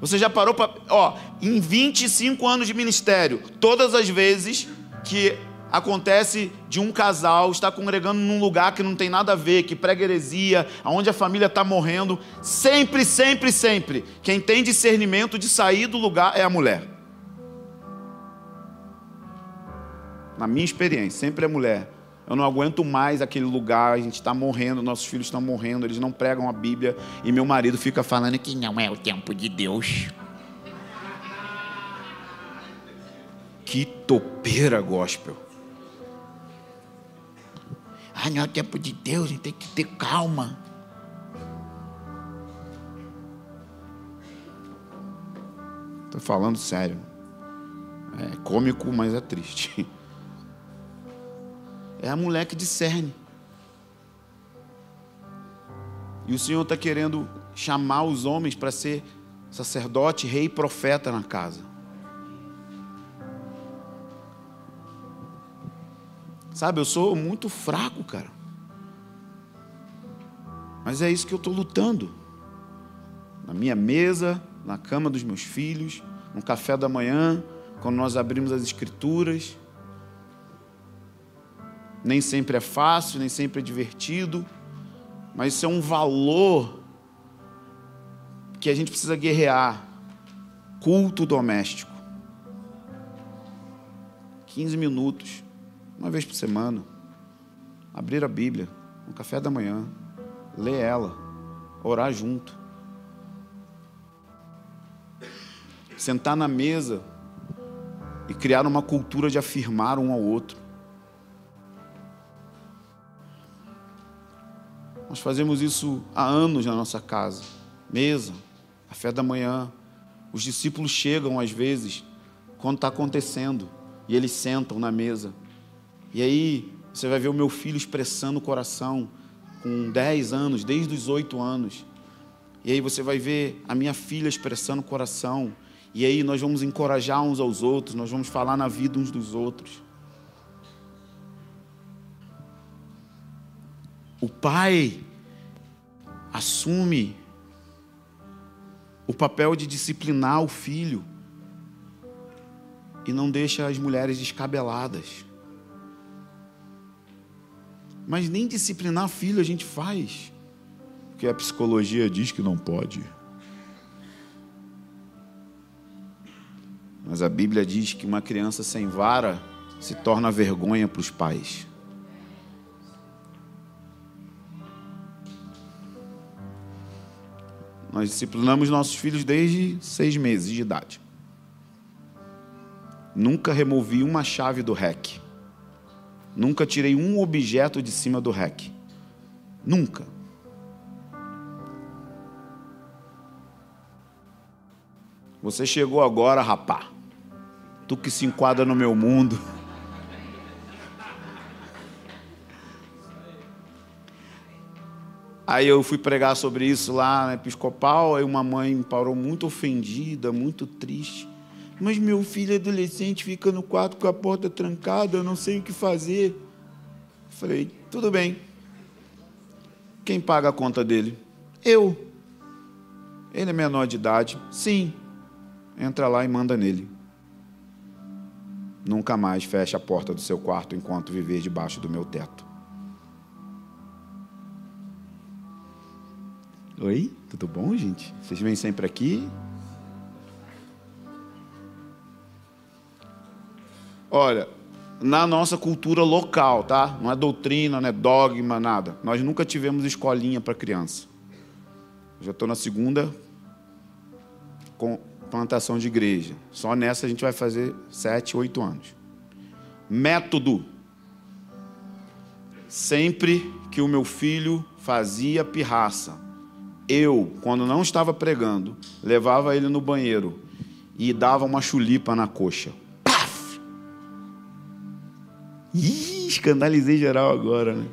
[0.00, 0.72] Você já parou para.
[0.88, 4.68] Ó, em 25 anos de ministério, todas as vezes
[5.02, 5.36] que
[5.74, 9.74] acontece de um casal estar congregando num lugar que não tem nada a ver, que
[9.74, 12.16] prega heresia, onde a família está morrendo.
[12.40, 14.04] Sempre, sempre, sempre.
[14.22, 16.84] Quem tem discernimento de sair do lugar é a mulher.
[20.38, 21.90] Na minha experiência, sempre é mulher.
[22.24, 25.98] Eu não aguento mais aquele lugar, a gente está morrendo, nossos filhos estão morrendo, eles
[25.98, 29.48] não pregam a Bíblia e meu marido fica falando que não é o tempo de
[29.48, 30.06] Deus.
[33.64, 35.43] Que topeira gospel.
[38.14, 40.58] Ah, não é o tempo de Deus, a gente tem que ter calma.
[46.04, 46.98] Estou falando sério.
[48.18, 49.86] É cômico, mas é triste.
[52.00, 53.12] É a mulher que discerne.
[56.26, 59.02] E o Senhor está querendo chamar os homens para ser
[59.50, 61.73] sacerdote, rei e profeta na casa.
[66.54, 68.30] Sabe, eu sou muito fraco, cara.
[70.84, 72.14] Mas é isso que eu estou lutando.
[73.44, 76.00] Na minha mesa, na cama dos meus filhos,
[76.32, 77.42] no café da manhã,
[77.80, 79.58] quando nós abrimos as escrituras.
[82.04, 84.46] Nem sempre é fácil, nem sempre é divertido,
[85.34, 86.84] mas isso é um valor
[88.60, 89.82] que a gente precisa guerrear.
[90.80, 91.90] Culto doméstico.
[94.46, 95.43] 15 minutos
[95.98, 96.82] uma vez por semana,
[97.92, 98.68] abrir a Bíblia,
[99.06, 99.86] no café da manhã,
[100.56, 101.16] ler ela,
[101.82, 102.56] orar junto,
[105.96, 107.02] sentar na mesa
[108.28, 110.56] e criar uma cultura de afirmar um ao outro.
[115.08, 117.44] Nós fazemos isso há anos na nossa casa.
[117.92, 118.32] Mesa,
[118.88, 119.70] café da manhã.
[120.32, 122.02] Os discípulos chegam às vezes
[122.58, 123.68] quando está acontecendo
[124.08, 125.32] e eles sentam na mesa
[126.14, 129.08] e aí você vai ver o meu filho expressando o coração
[129.64, 131.84] com 10 anos, desde os 8 anos.
[132.64, 135.52] E aí você vai ver a minha filha expressando o coração.
[135.92, 139.34] E aí nós vamos encorajar uns aos outros, nós vamos falar na vida uns dos
[139.34, 139.82] outros.
[144.20, 145.00] O pai
[146.32, 147.16] assume
[149.04, 151.04] o papel de disciplinar o filho
[153.04, 155.24] e não deixa as mulheres descabeladas.
[158.06, 160.32] Mas nem disciplinar filho a gente faz,
[161.10, 163.02] porque a psicologia diz que não pode.
[167.06, 169.40] Mas a Bíblia diz que uma criança sem vara
[169.80, 171.66] se torna vergonha para os pais.
[177.92, 181.00] Nós disciplinamos nossos filhos desde seis meses de idade.
[183.14, 185.23] Nunca removi uma chave do REC.
[186.36, 188.72] Nunca tirei um objeto de cima do REC.
[189.64, 190.04] Nunca.
[195.42, 196.88] Você chegou agora, rapá.
[197.86, 199.38] Tu que se enquadra no meu mundo.
[205.46, 210.32] Aí eu fui pregar sobre isso lá na Episcopal, aí uma mãe parou muito ofendida,
[210.32, 211.28] muito triste.
[211.80, 215.62] Mas meu filho adolescente fica no quarto com a porta trancada, eu não sei o
[215.62, 216.40] que fazer.
[217.28, 218.38] Falei, tudo bem.
[220.04, 221.18] Quem paga a conta dele?
[221.64, 221.96] Eu.
[223.32, 224.40] Ele é menor de idade?
[224.52, 224.92] Sim.
[225.76, 226.88] Entra lá e manda nele.
[228.86, 232.44] Nunca mais feche a porta do seu quarto enquanto viver debaixo do meu teto.
[236.80, 238.14] Oi, tudo bom, gente?
[238.22, 239.26] Vocês vêm sempre aqui?
[244.16, 244.48] Olha,
[245.02, 246.96] na nossa cultura local, tá?
[247.02, 248.96] Não é doutrina, não é dogma, nada.
[249.02, 251.08] Nós nunca tivemos escolinha para criança.
[252.20, 253.12] Já estou na segunda
[254.78, 256.36] com plantação de igreja.
[256.52, 258.94] Só nessa a gente vai fazer sete, oito anos.
[259.90, 260.64] Método.
[262.68, 266.16] Sempre que o meu filho fazia pirraça,
[266.88, 270.38] eu, quando não estava pregando, levava ele no banheiro
[270.96, 272.83] e dava uma chulipa na coxa.
[275.74, 277.86] Ih, escandalizei geral agora, né?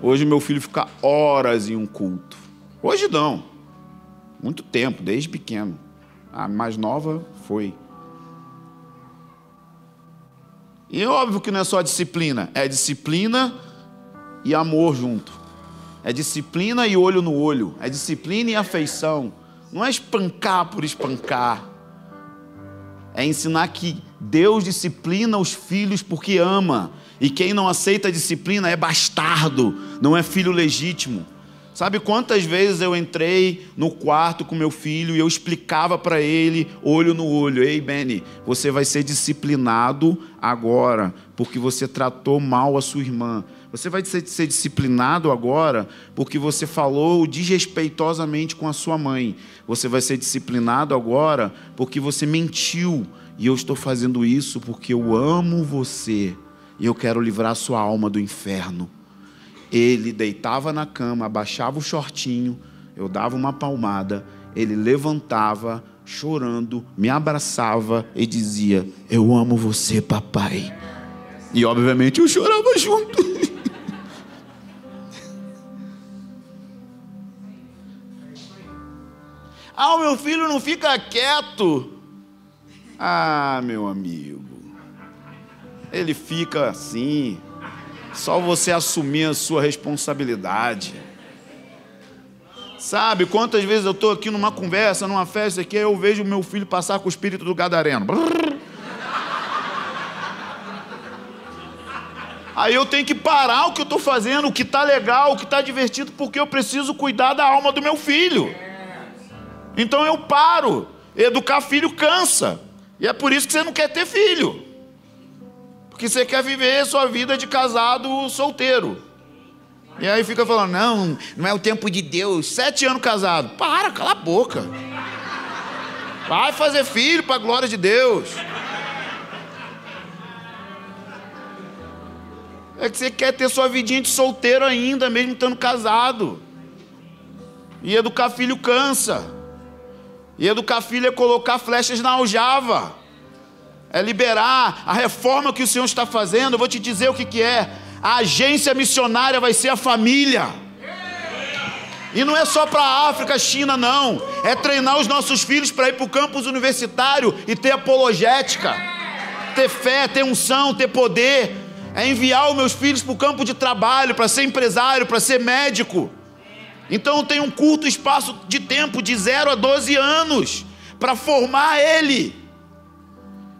[0.00, 2.36] Hoje meu filho fica horas em um culto.
[2.80, 3.42] Hoje não.
[4.40, 5.76] Muito tempo, desde pequeno.
[6.32, 7.74] A mais nova foi.
[10.88, 13.54] E óbvio que não é só disciplina, é disciplina
[14.44, 15.32] e amor junto.
[16.02, 17.74] É disciplina e olho no olho.
[17.80, 19.32] É disciplina e afeição.
[19.72, 21.62] Não é espancar por espancar.
[23.14, 26.92] É ensinar que Deus disciplina os filhos porque ama.
[27.20, 31.26] E quem não aceita a disciplina é bastardo, não é filho legítimo.
[31.72, 36.68] Sabe quantas vezes eu entrei no quarto com meu filho e eu explicava para ele,
[36.82, 42.82] olho no olho: Ei, Benny, você vai ser disciplinado agora, porque você tratou mal a
[42.82, 43.44] sua irmã.
[43.72, 49.36] Você vai ser, ser disciplinado agora porque você falou desrespeitosamente com a sua mãe.
[49.66, 53.06] Você vai ser disciplinado agora porque você mentiu.
[53.40, 56.36] E eu estou fazendo isso porque eu amo você
[56.78, 58.86] e eu quero livrar sua alma do inferno.
[59.72, 62.60] Ele deitava na cama, abaixava o shortinho,
[62.94, 70.76] eu dava uma palmada, ele levantava, chorando, me abraçava e dizia: Eu amo você, papai.
[71.54, 73.30] E obviamente eu chorava junto.
[79.82, 81.99] Ah, o meu filho não fica quieto.
[83.02, 84.44] Ah, meu amigo.
[85.90, 87.40] Ele fica assim.
[88.12, 90.92] Só você assumir a sua responsabilidade.
[92.78, 96.66] Sabe, quantas vezes eu estou aqui numa conversa, numa festa aqui, eu vejo meu filho
[96.66, 98.06] passar com o espírito do gadareno.
[102.54, 105.36] Aí eu tenho que parar o que eu estou fazendo, o que está legal, o
[105.36, 108.54] que está divertido, porque eu preciso cuidar da alma do meu filho.
[109.74, 110.86] Então eu paro.
[111.16, 112.60] Educar filho cansa.
[113.00, 114.62] E é por isso que você não quer ter filho.
[115.88, 119.02] Porque você quer viver sua vida de casado solteiro.
[119.98, 122.46] E aí fica falando, não, não é o tempo de Deus.
[122.46, 123.56] Sete anos casado.
[123.56, 124.64] Para, cala a boca.
[126.28, 128.28] Vai fazer filho para a glória de Deus.
[132.78, 136.40] É que você quer ter sua vidinha de solteiro ainda, mesmo estando casado.
[137.82, 139.39] E educar filho cansa.
[140.40, 142.96] E educar filho é colocar flechas na aljava.
[143.92, 146.54] É liberar a reforma que o Senhor está fazendo.
[146.54, 147.70] Eu vou te dizer o que, que é.
[148.02, 150.48] A agência missionária vai ser a família.
[152.14, 154.22] E não é só para a África, China, não.
[154.42, 158.74] É treinar os nossos filhos para ir para o campus universitário e ter apologética,
[159.54, 161.54] ter fé, ter unção, ter poder.
[161.94, 165.38] É enviar os meus filhos para o campo de trabalho, para ser empresário, para ser
[165.38, 166.10] médico.
[166.90, 170.66] Então tem um curto espaço de tempo, de 0 a 12 anos,
[170.98, 172.34] para formar ele.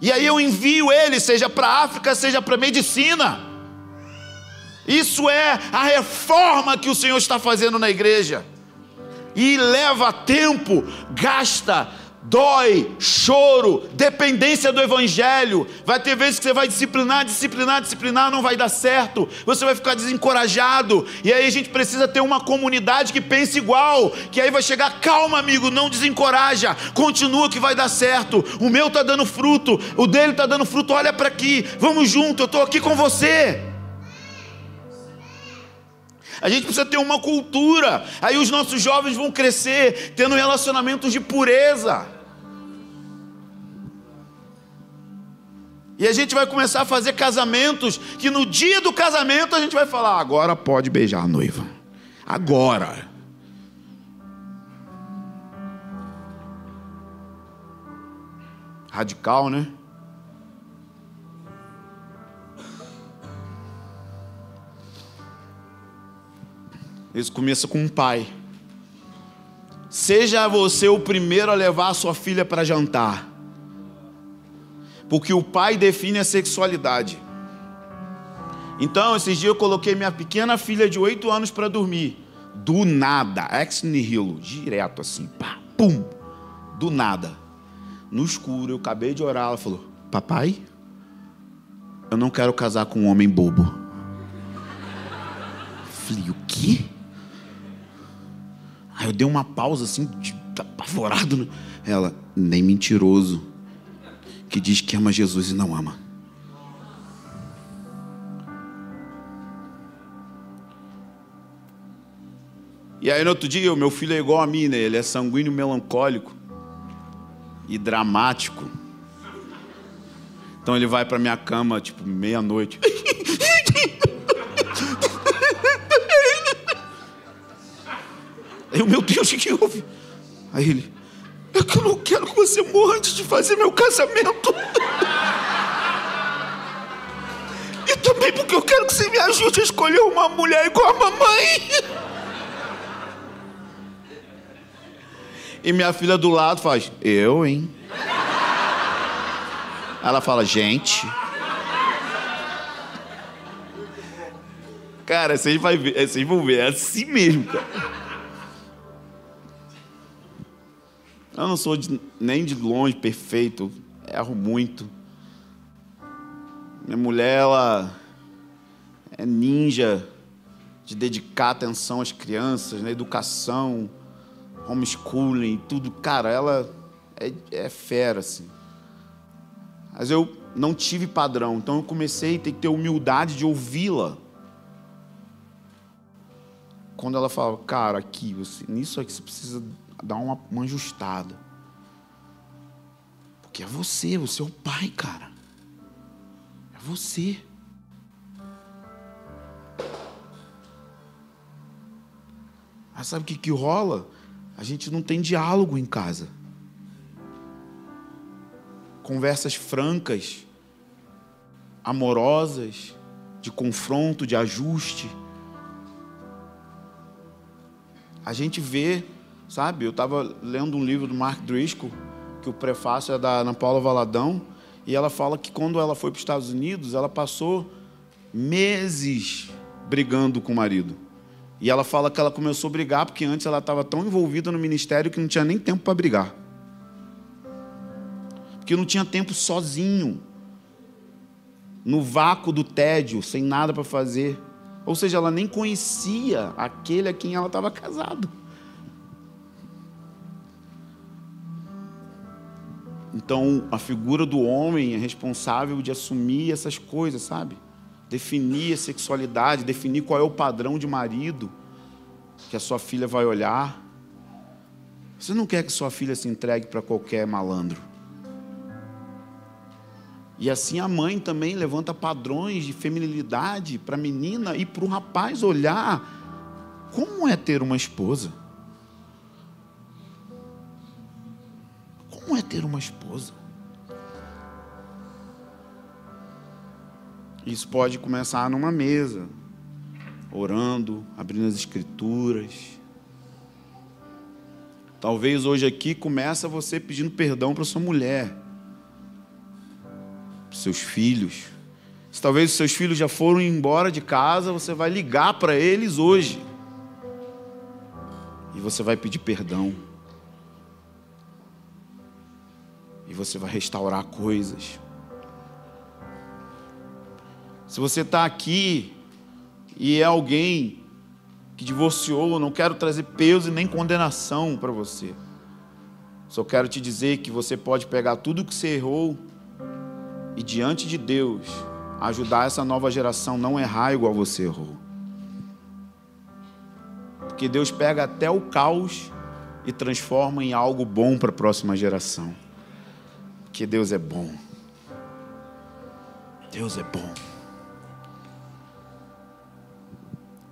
[0.01, 3.41] E aí eu envio ele, seja para a África, seja para a medicina.
[4.87, 8.45] Isso é a reforma que o Senhor está fazendo na igreja.
[9.37, 11.89] E leva tempo, gasta
[12.31, 15.67] dói, choro, dependência do evangelho.
[15.85, 19.29] Vai ter vezes que você vai disciplinar, disciplinar, disciplinar, não vai dar certo.
[19.45, 21.05] Você vai ficar desencorajado.
[21.25, 25.01] E aí a gente precisa ter uma comunidade que pense igual, que aí vai chegar,
[25.01, 26.77] calma, amigo, não desencoraja.
[26.95, 28.45] Continua que vai dar certo.
[28.61, 30.93] O meu está dando fruto, o dele está dando fruto.
[30.93, 31.67] Olha para aqui.
[31.81, 33.61] Vamos junto, eu estou aqui com você.
[36.41, 38.05] A gente precisa ter uma cultura.
[38.23, 42.20] Aí os nossos jovens vão crescer tendo relacionamentos de pureza.
[46.01, 49.75] E a gente vai começar a fazer casamentos que no dia do casamento a gente
[49.75, 51.63] vai falar: agora pode beijar a noiva.
[52.27, 53.07] Agora.
[58.91, 59.69] Radical, né?
[67.15, 68.27] Isso começa com um pai.
[69.91, 73.30] Seja você o primeiro a levar a sua filha para jantar.
[75.11, 77.21] Porque o pai define a sexualidade.
[78.81, 82.17] Então, esses dias eu coloquei minha pequena filha de 8 anos para dormir.
[82.55, 86.05] Do nada, ex nihilo, direto assim, pá, pum,
[86.79, 87.33] do nada.
[88.11, 90.57] No escuro, eu acabei de orar, ela falou: Papai,
[92.11, 93.63] eu não quero casar com um homem bobo.
[95.87, 96.85] Falei, o quê?
[98.97, 100.09] Aí eu dei uma pausa assim,
[100.59, 101.37] apavorado.
[101.37, 101.47] Né?
[101.87, 103.50] Ela, nem mentiroso,
[104.51, 105.97] que diz que ama Jesus e não ama.
[113.01, 114.77] E aí no outro dia, o meu filho é igual a mim, né?
[114.77, 116.35] Ele é sanguíneo, melancólico
[117.67, 118.69] e dramático.
[120.61, 122.79] Então ele vai para minha cama, tipo, meia-noite.
[128.73, 129.85] Eu, meu Deus, o que houve?
[130.53, 130.93] Aí ele,
[131.55, 134.55] é que eu não quero que você morra antes de fazer meu casamento.
[137.89, 140.93] e também porque eu quero que você me ajude a escolher uma mulher igual a
[140.93, 141.71] mamãe.
[145.63, 147.71] E minha filha do lado faz, eu, hein?
[150.03, 151.07] Ela fala, gente.
[155.05, 158.00] Cara, vocês, vocês vão ver, é assim mesmo, cara.
[161.37, 163.71] Eu não sou de, nem de longe perfeito,
[164.07, 164.89] erro muito.
[166.85, 167.95] Minha mulher, ela
[169.17, 170.09] é ninja
[170.85, 173.89] de dedicar atenção às crianças, na educação,
[174.67, 175.91] homeschooling, tudo.
[175.91, 176.69] Cara, ela
[177.17, 178.49] é, é fera, assim.
[179.93, 184.17] Mas eu não tive padrão, então eu comecei a ter que ter humildade de ouvi-la.
[186.97, 189.63] Quando ela fala, cara, aqui, você, nisso aqui você precisa
[190.03, 191.39] dar uma, uma ajustada.
[193.43, 195.31] Porque é você, você é o pai, cara.
[196.75, 197.43] É você.
[202.95, 204.07] Mas sabe o que, que rola?
[204.57, 206.29] A gente não tem diálogo em casa.
[209.03, 210.47] Conversas francas,
[211.83, 212.95] amorosas,
[213.41, 215.11] de confronto, de ajuste.
[218.25, 219.05] A gente vê
[219.51, 219.85] Sabe?
[219.85, 221.91] Eu estava lendo um livro do Mark Driscoll,
[222.41, 224.41] que o prefácio é da Ana Paula Valadão,
[224.87, 227.69] e ela fala que quando ela foi para os Estados Unidos, ela passou
[228.33, 229.51] meses
[229.89, 230.97] brigando com o marido.
[231.61, 234.59] E ela fala que ela começou a brigar porque antes ela estava tão envolvida no
[234.59, 236.33] ministério que não tinha nem tempo para brigar.
[238.59, 240.23] Porque não tinha tempo sozinho,
[241.85, 244.39] no vácuo do tédio, sem nada para fazer.
[244.87, 248.39] Ou seja, ela nem conhecia aquele a quem ela estava casado.
[253.23, 257.55] Então, a figura do homem é responsável de assumir essas coisas, sabe?
[258.09, 261.53] Definir a sexualidade, definir qual é o padrão de marido
[262.49, 263.79] que a sua filha vai olhar.
[265.19, 267.79] Você não quer que sua filha se entregue para qualquer malandro.
[270.39, 274.89] E assim a mãe também levanta padrões de feminilidade para a menina e para o
[274.89, 278.33] rapaz olhar como é ter uma esposa.
[282.31, 283.33] Como é ter uma esposa?
[287.45, 289.29] Isso pode começar numa mesa,
[290.31, 292.79] orando, abrindo as escrituras.
[295.01, 298.33] Talvez hoje aqui começa você pedindo perdão para sua mulher,
[300.49, 301.47] para seus filhos.
[302.13, 305.99] Se talvez os seus filhos já foram embora de casa, você vai ligar para eles
[305.99, 306.41] hoje.
[308.55, 309.90] E você vai pedir perdão.
[313.11, 314.79] E você vai restaurar coisas.
[317.67, 318.95] Se você está aqui
[319.77, 320.85] e é alguém
[321.57, 325.13] que divorciou, não quero trazer peso e nem condenação para você.
[326.29, 329.19] Só quero te dizer que você pode pegar tudo que você errou
[330.37, 331.49] e diante de Deus
[332.01, 334.77] ajudar essa nova geração não errar igual você errou.
[337.19, 339.11] Porque Deus pega até o caos
[339.67, 342.33] e transforma em algo bom para a próxima geração.
[343.51, 344.33] Porque Deus é bom.
[346.53, 347.13] Deus é bom.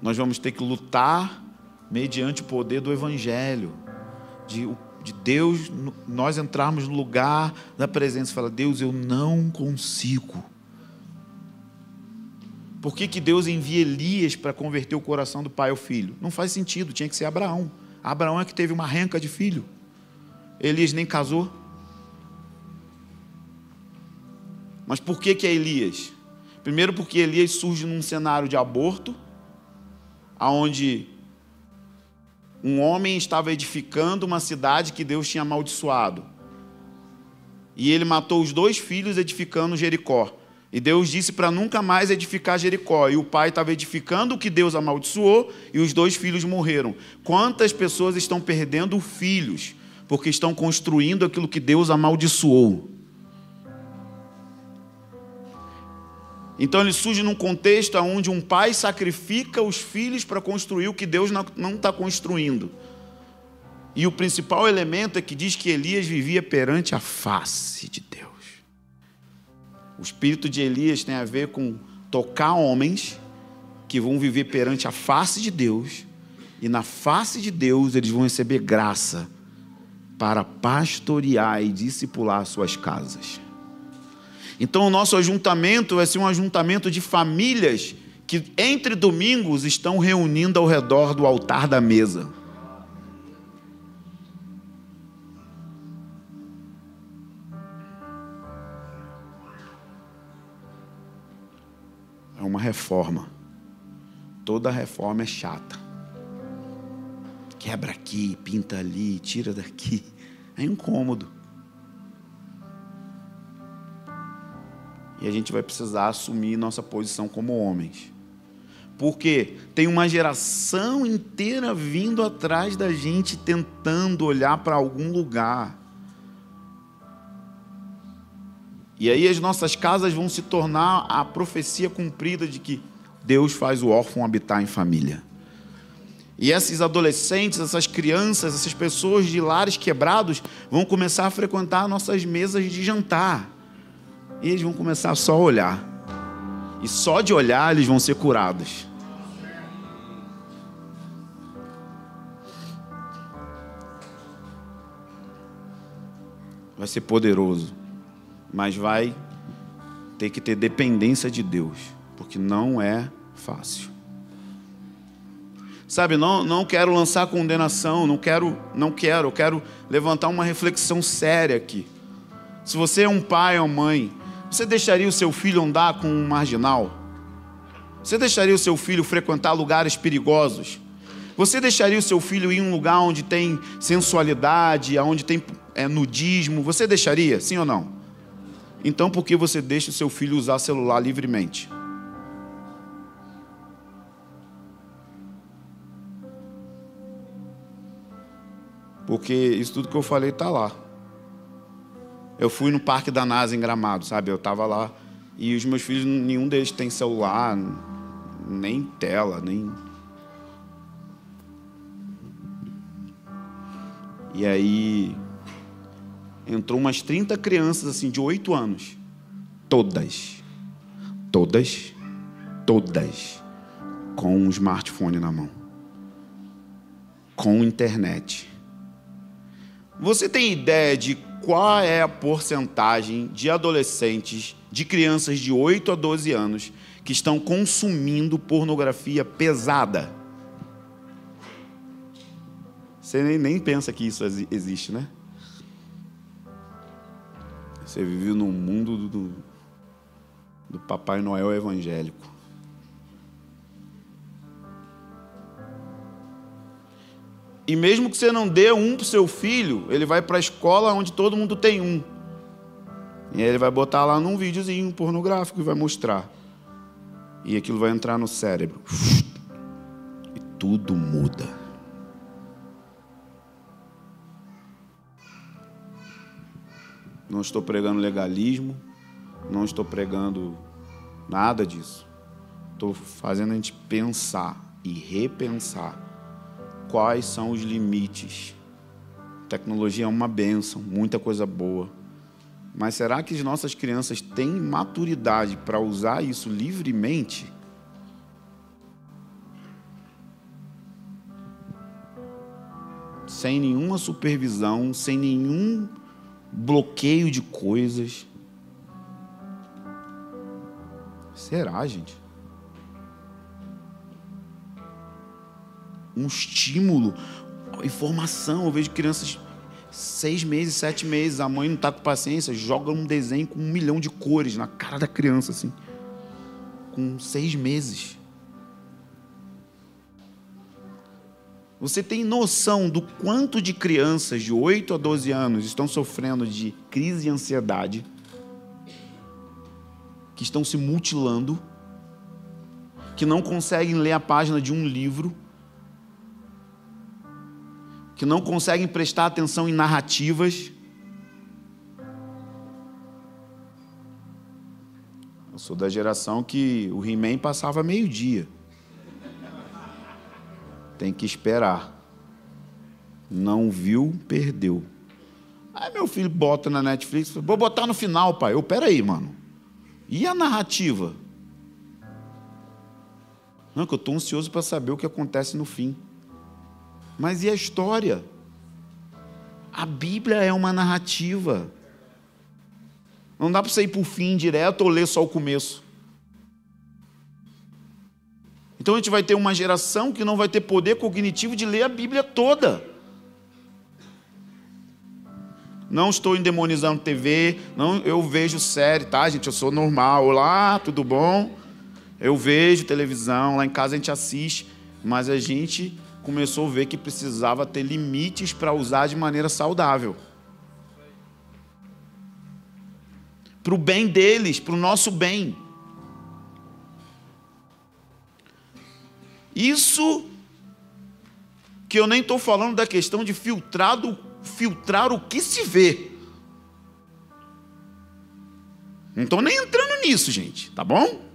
[0.03, 1.43] Nós vamos ter que lutar
[1.91, 3.73] mediante o poder do Evangelho,
[4.47, 4.69] de,
[5.03, 5.71] de Deus,
[6.07, 10.45] nós entrarmos no lugar da presença e falar: Deus, eu não consigo.
[12.81, 16.17] Por que, que Deus envia Elias para converter o coração do pai ao filho?
[16.21, 17.71] Não faz sentido, tinha que ser Abraão.
[18.03, 19.65] Abraão é que teve uma renca de filho.
[20.61, 21.53] Elias nem casou.
[24.89, 26.14] Mas por que, que é Elias?
[26.64, 29.14] Primeiro, porque Elias surge num cenário de aborto,
[30.41, 31.07] onde
[32.64, 36.24] um homem estava edificando uma cidade que Deus tinha amaldiçoado.
[37.76, 40.34] E ele matou os dois filhos edificando Jericó.
[40.72, 43.11] E Deus disse para nunca mais edificar Jericó.
[43.11, 46.95] E o pai estava edificando o que Deus amaldiçoou e os dois filhos morreram.
[47.22, 49.74] Quantas pessoas estão perdendo filhos
[50.09, 52.98] porque estão construindo aquilo que Deus amaldiçoou?
[56.59, 61.07] Então ele surge num contexto onde um pai sacrifica os filhos para construir o que
[61.07, 62.71] Deus não está construindo.
[63.95, 68.29] E o principal elemento é que diz que Elias vivia perante a face de Deus.
[69.99, 71.77] O espírito de Elias tem a ver com
[72.11, 73.19] tocar homens
[73.89, 76.05] que vão viver perante a face de Deus,
[76.61, 79.29] e na face de Deus eles vão receber graça
[80.19, 83.41] para pastorear e discipular suas casas.
[84.61, 87.95] Então o nosso ajuntamento vai ser um ajuntamento de famílias
[88.27, 92.29] que entre domingos estão reunindo ao redor do altar da mesa.
[102.37, 103.31] É uma reforma.
[104.45, 105.79] Toda reforma é chata.
[107.59, 110.05] Quebra aqui, pinta ali, tira daqui.
[110.57, 111.38] É incômodo.
[115.21, 118.12] E a gente vai precisar assumir nossa posição como homens.
[118.97, 125.79] Porque tem uma geração inteira vindo atrás da gente tentando olhar para algum lugar.
[128.99, 132.83] E aí as nossas casas vão se tornar a profecia cumprida de que
[133.25, 135.23] Deus faz o órfão habitar em família.
[136.37, 142.25] E esses adolescentes, essas crianças, essas pessoas de lares quebrados vão começar a frequentar nossas
[142.25, 143.58] mesas de jantar.
[144.43, 145.84] E eles vão começar só a olhar.
[146.82, 148.86] E só de olhar eles vão ser curados.
[156.76, 157.78] Vai ser poderoso
[158.53, 159.14] mas vai
[160.16, 161.78] ter que ter dependência de Deus,
[162.16, 163.91] porque não é fácil.
[165.86, 171.01] Sabe, não, não quero lançar condenação, não quero, não quero, eu quero levantar uma reflexão
[171.01, 171.86] séria aqui.
[172.64, 174.12] Se você é um pai ou mãe,
[174.51, 176.91] você deixaria o seu filho andar com um marginal?
[178.03, 180.81] Você deixaria o seu filho frequentar lugares perigosos?
[181.37, 185.43] Você deixaria o seu filho ir em um lugar onde tem sensualidade, onde tem
[185.75, 186.63] é, nudismo?
[186.63, 187.89] Você deixaria, sim ou não?
[188.83, 191.69] Então por que você deixa o seu filho usar celular livremente?
[199.07, 200.73] Porque isso tudo que eu falei está lá.
[202.39, 204.30] Eu fui no parque da NASA em Gramado, sabe?
[204.30, 204.93] Eu estava lá
[205.36, 207.57] e os meus filhos, nenhum deles tem celular,
[208.49, 209.70] nem tela, nem.
[214.34, 215.16] E aí
[216.47, 218.97] entrou umas 30 crianças assim de 8 anos.
[219.68, 220.43] Todas.
[221.30, 221.95] Todas.
[222.66, 223.43] Todas.
[224.16, 225.51] Com um smartphone na mão.
[227.36, 228.49] Com internet.
[230.01, 235.95] Você tem ideia de qual é a porcentagem de adolescentes, de crianças de 8 a
[235.95, 236.71] 12 anos,
[237.03, 240.13] que estão consumindo pornografia pesada?
[243.01, 245.09] Você nem, nem pensa que isso existe, né?
[247.83, 249.33] Você vive num mundo do,
[250.69, 252.31] do Papai Noel evangélico.
[257.69, 260.41] E mesmo que você não dê um para o seu filho, ele vai para a
[260.41, 262.03] escola onde todo mundo tem um.
[263.35, 266.27] E aí ele vai botar lá num videozinho pornográfico e vai mostrar.
[267.45, 268.81] E aquilo vai entrar no cérebro.
[270.35, 271.47] E tudo muda.
[277.29, 278.75] Não estou pregando legalismo,
[279.51, 280.57] não estou pregando
[281.29, 282.09] nada disso.
[282.73, 286.08] Estou fazendo a gente pensar e repensar
[286.89, 288.55] quais são os limites.
[289.49, 291.89] tecnologia é uma benção, muita coisa boa.
[292.74, 297.53] Mas será que as nossas crianças têm maturidade para usar isso livremente?
[303.26, 305.89] Sem nenhuma supervisão, sem nenhum
[306.53, 308.26] bloqueio de coisas.
[311.34, 312.16] Será, gente?
[316.19, 317.14] Um estímulo,
[317.85, 318.64] informação.
[318.64, 319.39] Eu vejo crianças
[319.91, 323.71] seis meses, sete meses, a mãe não está com paciência, joga um desenho com um
[323.71, 325.73] milhão de cores na cara da criança, assim.
[326.93, 328.19] Com seis meses.
[331.81, 336.75] Você tem noção do quanto de crianças de 8 a 12 anos estão sofrendo de
[336.91, 338.05] crise de ansiedade?
[340.35, 341.57] Que estão se mutilando?
[343.16, 345.35] Que não conseguem ler a página de um livro?
[348.19, 350.73] Que não conseguem prestar atenção em narrativas?
[355.53, 358.49] Eu sou da geração que o He-Man passava meio-dia.
[360.99, 361.97] Tem que esperar.
[363.31, 364.83] Não viu, perdeu.
[365.73, 368.53] Aí meu filho bota na Netflix, vou botar no final, pai.
[368.53, 369.33] Eu, peraí, mano.
[370.09, 371.14] E a narrativa?
[373.77, 375.97] Não, que eu estou ansioso para saber o que acontece no fim.
[377.19, 378.25] Mas e a história?
[379.73, 381.71] A Bíblia é uma narrativa.
[383.39, 385.83] Não dá para você ir para o fim direto ou ler só o começo.
[388.81, 391.83] Então a gente vai ter uma geração que não vai ter poder cognitivo de ler
[391.83, 392.83] a Bíblia toda.
[395.91, 399.47] Não estou endemonizando TV, não, eu vejo série, tá, gente?
[399.47, 400.27] Eu sou normal.
[400.27, 401.57] Olá, tudo bom?
[402.21, 404.66] Eu vejo televisão, lá em casa a gente assiste,
[405.03, 405.99] mas a gente
[406.29, 410.14] começou a ver que precisava ter limites para usar de maneira saudável.
[413.62, 415.57] Para o bem deles, para o nosso bem.
[419.57, 420.26] Isso
[421.89, 423.97] que eu nem estou falando da questão de filtrar,
[424.43, 426.11] filtrar o que se vê.
[429.16, 431.26] Não estou nem entrando nisso, gente, tá bom?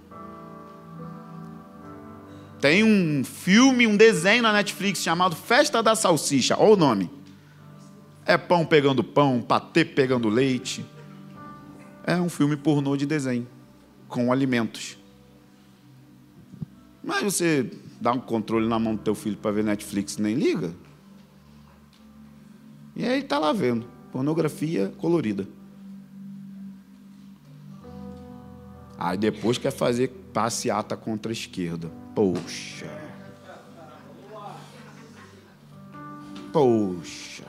[2.64, 7.10] Tem um filme, um desenho na Netflix chamado Festa da Salsicha, olha o nome.
[8.24, 10.82] É pão pegando pão, patê pegando leite.
[12.06, 13.46] É um filme pornô de desenho,
[14.08, 14.96] com alimentos.
[17.02, 20.74] Mas você dá um controle na mão do teu filho para ver Netflix nem liga.
[22.96, 23.86] E aí está lá vendo.
[24.10, 25.46] Pornografia colorida.
[28.96, 32.03] Aí depois quer fazer passeata contra a esquerda.
[32.14, 32.90] Poxa.
[36.52, 37.44] Poxa.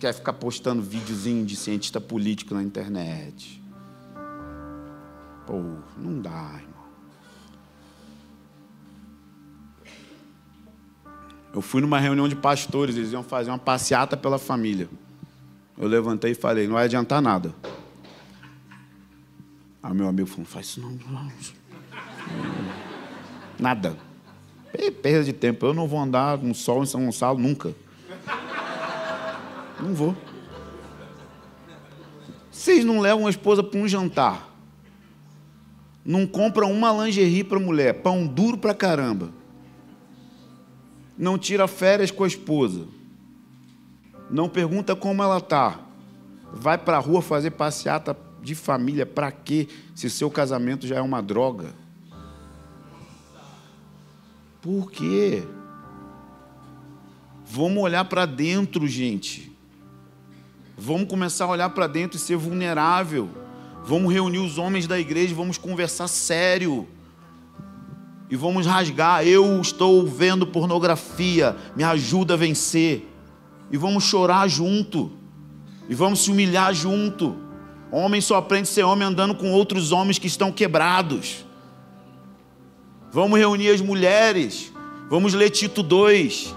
[0.00, 3.62] Quer ficar postando videozinho de cientista político na internet.
[5.46, 5.62] Pô,
[5.96, 6.76] não dá, irmão.
[11.54, 14.88] Eu fui numa reunião de pastores, eles iam fazer uma passeata pela família.
[15.78, 17.54] Eu levantei e falei, não vai adiantar nada.
[19.82, 20.90] Aí meu amigo falou, faz isso não.
[20.90, 21.30] não.
[23.58, 23.96] Nada.
[25.02, 25.66] Perda de tempo.
[25.66, 27.74] Eu não vou andar no sol em São Gonçalo nunca.
[29.80, 30.16] Não vou.
[32.50, 34.48] Vocês não levam a esposa para um jantar.
[36.04, 38.02] Não compram uma lingerie para mulher.
[38.02, 39.30] Pão duro para caramba
[41.16, 42.86] não tira férias com a esposa,
[44.30, 45.80] não pergunta como ela está,
[46.52, 49.66] vai para a rua fazer passeata de família, para quê?
[49.94, 51.74] Se seu casamento já é uma droga.
[54.66, 55.44] Por quê?
[57.48, 59.52] Vamos olhar para dentro, gente.
[60.76, 63.28] Vamos começar a olhar para dentro e ser vulnerável.
[63.84, 66.84] Vamos reunir os homens da igreja, vamos conversar sério
[68.28, 69.24] e vamos rasgar.
[69.24, 73.08] Eu estou vendo pornografia, me ajuda a vencer.
[73.70, 75.12] E vamos chorar junto.
[75.88, 77.36] E vamos se humilhar junto.
[77.92, 81.45] Homem só aprende a ser homem andando com outros homens que estão quebrados.
[83.16, 84.70] Vamos reunir as mulheres.
[85.08, 86.54] Vamos ler Tito 2.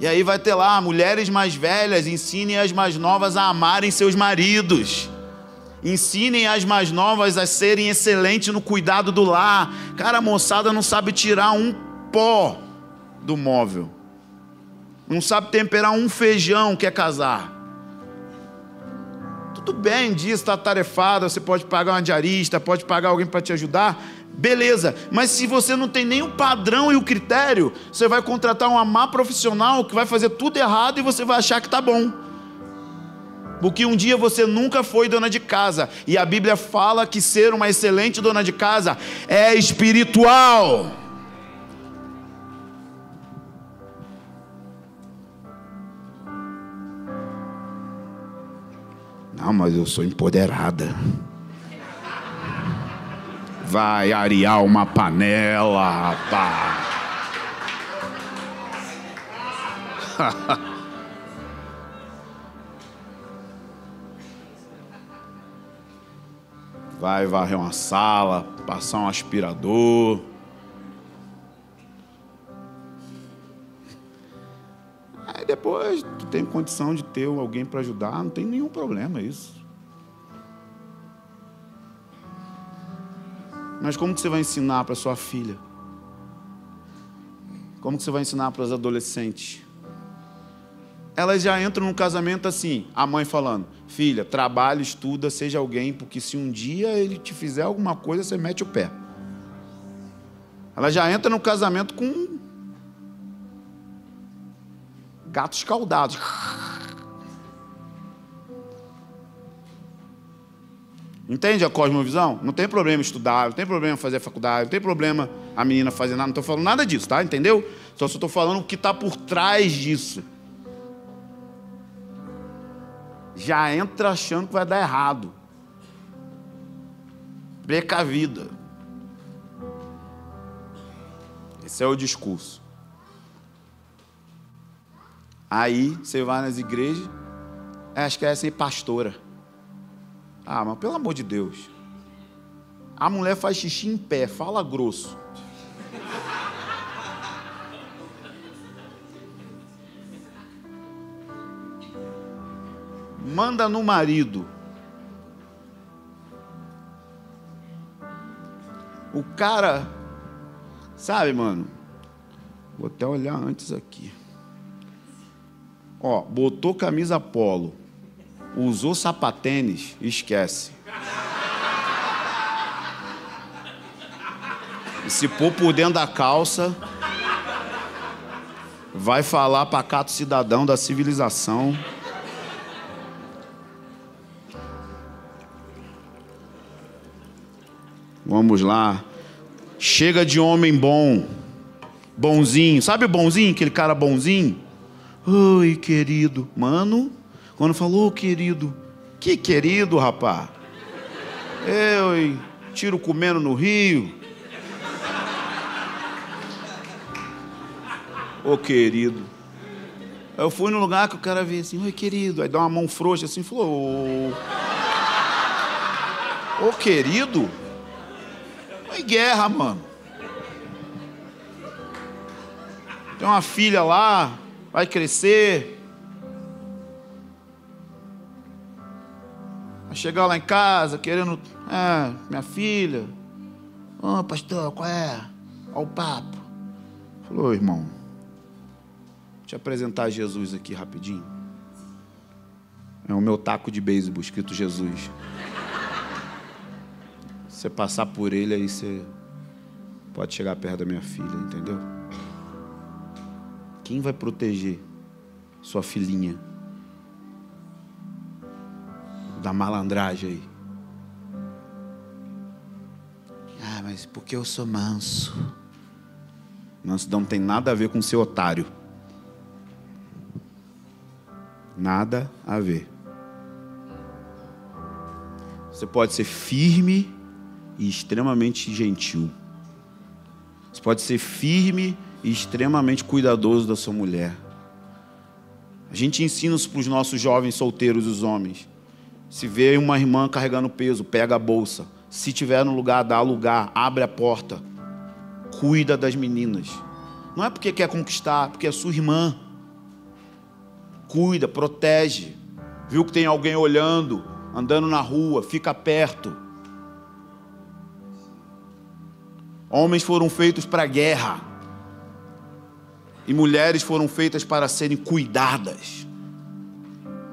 [0.00, 4.14] E aí vai ter lá, mulheres mais velhas, ensinem as mais novas a amarem seus
[4.14, 5.10] maridos.
[5.84, 9.70] Ensinem as mais novas a serem excelentes no cuidado do lar.
[9.94, 11.74] Cara, a moçada não sabe tirar um
[12.10, 12.56] pó
[13.20, 13.90] do móvel.
[15.06, 17.54] Não sabe temperar um feijão, quer casar.
[19.64, 23.50] Tudo bem, disso está tarefado, você pode pagar uma diarista, pode pagar alguém para te
[23.50, 23.98] ajudar,
[24.36, 24.94] beleza.
[25.10, 28.84] Mas se você não tem nem o padrão e o critério, você vai contratar uma
[28.84, 32.12] má profissional que vai fazer tudo errado e você vai achar que está bom.
[33.60, 37.54] Porque um dia você nunca foi dona de casa, e a Bíblia fala que ser
[37.54, 40.92] uma excelente dona de casa é espiritual.
[49.34, 50.94] Não, mas eu sou empoderada.
[53.74, 56.94] Vai arear uma panela, rapaz.
[67.00, 70.20] Vai varrer uma sala, passar um aspirador.
[75.26, 79.63] Aí depois tu tem condição de ter alguém para ajudar, não tem nenhum problema isso.
[83.80, 85.56] Mas como que você vai ensinar para sua filha?
[87.80, 89.62] Como que você vai ensinar para os adolescentes?
[91.16, 96.20] Elas já entram no casamento assim, a mãe falando: "Filha, trabalha, estuda, seja alguém, porque
[96.20, 98.90] se um dia ele te fizer alguma coisa, você mete o pé".
[100.76, 102.38] Ela já entra no casamento com
[105.30, 106.18] gatos escaldados.
[111.28, 112.38] Entende a cosmovisão?
[112.42, 116.16] Não tem problema estudar, não tem problema fazer faculdade, não tem problema a menina fazer
[116.16, 117.22] nada, não estou falando nada disso, tá?
[117.22, 117.66] Entendeu?
[117.96, 120.22] Só estou falando o que está por trás disso.
[123.34, 125.32] Já entra achando que vai dar errado.
[127.66, 128.48] Precavida.
[131.64, 132.62] Esse é o discurso.
[135.50, 137.08] Aí você vai nas igrejas,
[137.94, 139.23] acho que é assim, pastora.
[140.46, 141.70] Ah, mas pelo amor de Deus.
[142.96, 145.18] A mulher faz xixi em pé, fala grosso.
[153.24, 154.46] Manda no marido.
[159.14, 159.88] O cara,
[160.96, 161.66] sabe, mano?
[162.78, 164.12] Vou até olhar antes aqui.
[166.00, 167.74] Ó, botou camisa polo,
[168.56, 170.70] usou sapatênis, esquece.
[175.06, 176.74] E se pôr por dentro da calça,
[178.94, 181.76] vai falar pacato cidadão da civilização.
[188.24, 189.04] Vamos lá.
[189.78, 191.26] Chega de homem bom,
[192.16, 192.80] bonzinho.
[192.80, 194.58] Sabe bonzinho, aquele cara bonzinho?
[195.26, 196.48] Oi, querido.
[196.56, 197.12] Mano,
[197.56, 198.74] quando falou, querido,
[199.20, 200.48] que querido, rapá?
[201.66, 202.40] Eu, hein?
[202.74, 204.12] tiro comendo no rio.
[208.44, 209.22] Ô, oh, querido.
[210.36, 212.42] Eu fui no lugar que o cara veio assim, oi, querido.
[212.42, 214.32] Aí dá uma mão frouxa assim, falou, ô,
[216.60, 216.68] oh.
[216.68, 217.48] oh, querido.
[218.88, 219.82] Foi guerra, mano.
[223.18, 224.36] Tem uma filha lá,
[224.72, 225.73] vai crescer.
[229.94, 231.38] Chegar lá em casa querendo.
[231.68, 233.06] É, minha filha.
[234.00, 235.24] Ô, oh, pastor, qual é?
[235.72, 236.36] Olha o papo.
[237.28, 237.86] Falou, irmão.
[239.40, 241.24] Deixa eu apresentar Jesus aqui rapidinho.
[243.06, 245.10] É o meu taco de beisebol escrito Jesus.
[247.48, 249.04] Você passar por ele, aí você
[250.12, 251.78] pode chegar perto da minha filha, entendeu?
[253.82, 254.80] Quem vai proteger
[255.62, 256.38] sua filhinha
[259.44, 260.42] da malandragem aí?
[263.62, 265.34] Ah, mas porque eu sou manso.
[266.82, 268.66] Manso não tem nada a ver com ser otário.
[271.76, 272.88] Nada a ver.
[275.70, 277.12] Você pode ser firme
[277.78, 279.30] e extremamente gentil.
[280.72, 284.34] Você pode ser firme e extremamente cuidadoso da sua mulher.
[285.90, 288.68] A gente ensina isso para os nossos jovens solteiros, os homens.
[289.34, 291.86] Se vê uma irmã carregando peso, pega a bolsa.
[292.08, 294.62] Se tiver no lugar, dá lugar, abre a porta.
[295.58, 296.70] Cuida das meninas.
[297.36, 299.34] Não é porque quer conquistar, porque é sua irmã.
[301.08, 302.36] cuida, protege.
[302.88, 304.22] Viu que tem alguém olhando,
[304.54, 306.36] andando na rua, fica perto.
[309.68, 311.40] Homens foram feitos para a guerra.
[313.26, 316.06] E mulheres foram feitas para serem cuidadas,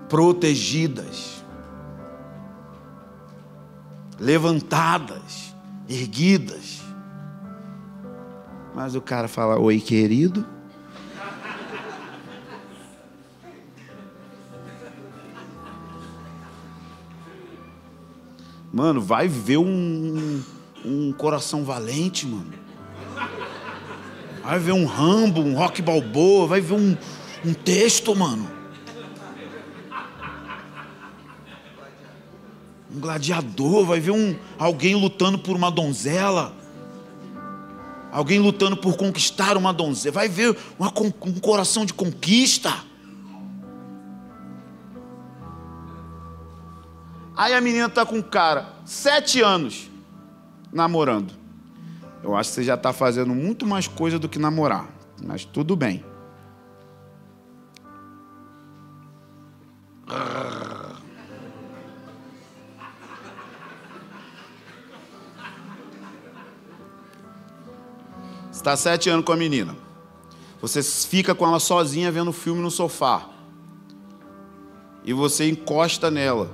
[0.10, 1.41] protegidas,
[4.22, 5.55] levantadas,
[5.89, 6.84] erguidas.
[8.76, 10.45] Mas o cara fala: Oi, querido.
[18.72, 20.41] Mano, vai ver um,
[20.86, 22.53] um coração valente, mano.
[24.41, 26.97] Vai ver um Rambo, um Rock Balboa, vai ver um,
[27.45, 28.61] um texto, mano.
[33.02, 36.54] Gladiador, vai ver um, alguém lutando por uma donzela.
[38.12, 40.14] Alguém lutando por conquistar uma donzela.
[40.14, 42.74] Vai ver uma, um coração de conquista.
[47.36, 49.89] Aí a menina tá com um cara, sete anos,
[50.72, 51.34] namorando.
[52.24, 54.88] Eu acho que você já está fazendo muito mais coisa do que namorar,
[55.26, 56.04] mas tudo bem.
[68.62, 69.76] Está sete anos com a menina.
[70.62, 73.28] Você fica com ela sozinha vendo filme no sofá.
[75.03, 76.51] E você encosta nela.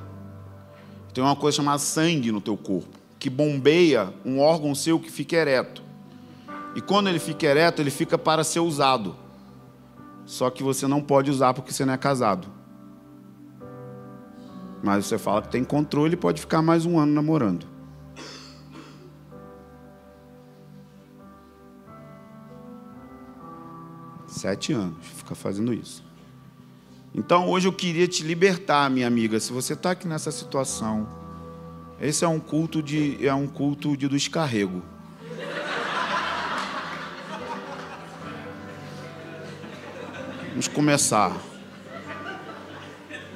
[1.14, 5.36] Tem uma coisa chamada sangue no teu corpo que bombeia um órgão seu que fica
[5.36, 5.84] ereto.
[6.76, 9.16] E quando ele fica ereto, ele fica para ser usado.
[10.26, 12.48] Só que você não pode usar porque você não é casado.
[14.84, 17.66] Mas você fala que tem controle e pode ficar mais um ano namorando.
[24.38, 26.04] Sete anos, fica fazendo isso.
[27.16, 29.40] Então hoje eu queria te libertar, minha amiga.
[29.40, 31.10] Se você está aqui nessa situação,
[32.00, 34.84] esse é um culto de é um culto de descarrego.
[40.50, 41.36] Vamos começar.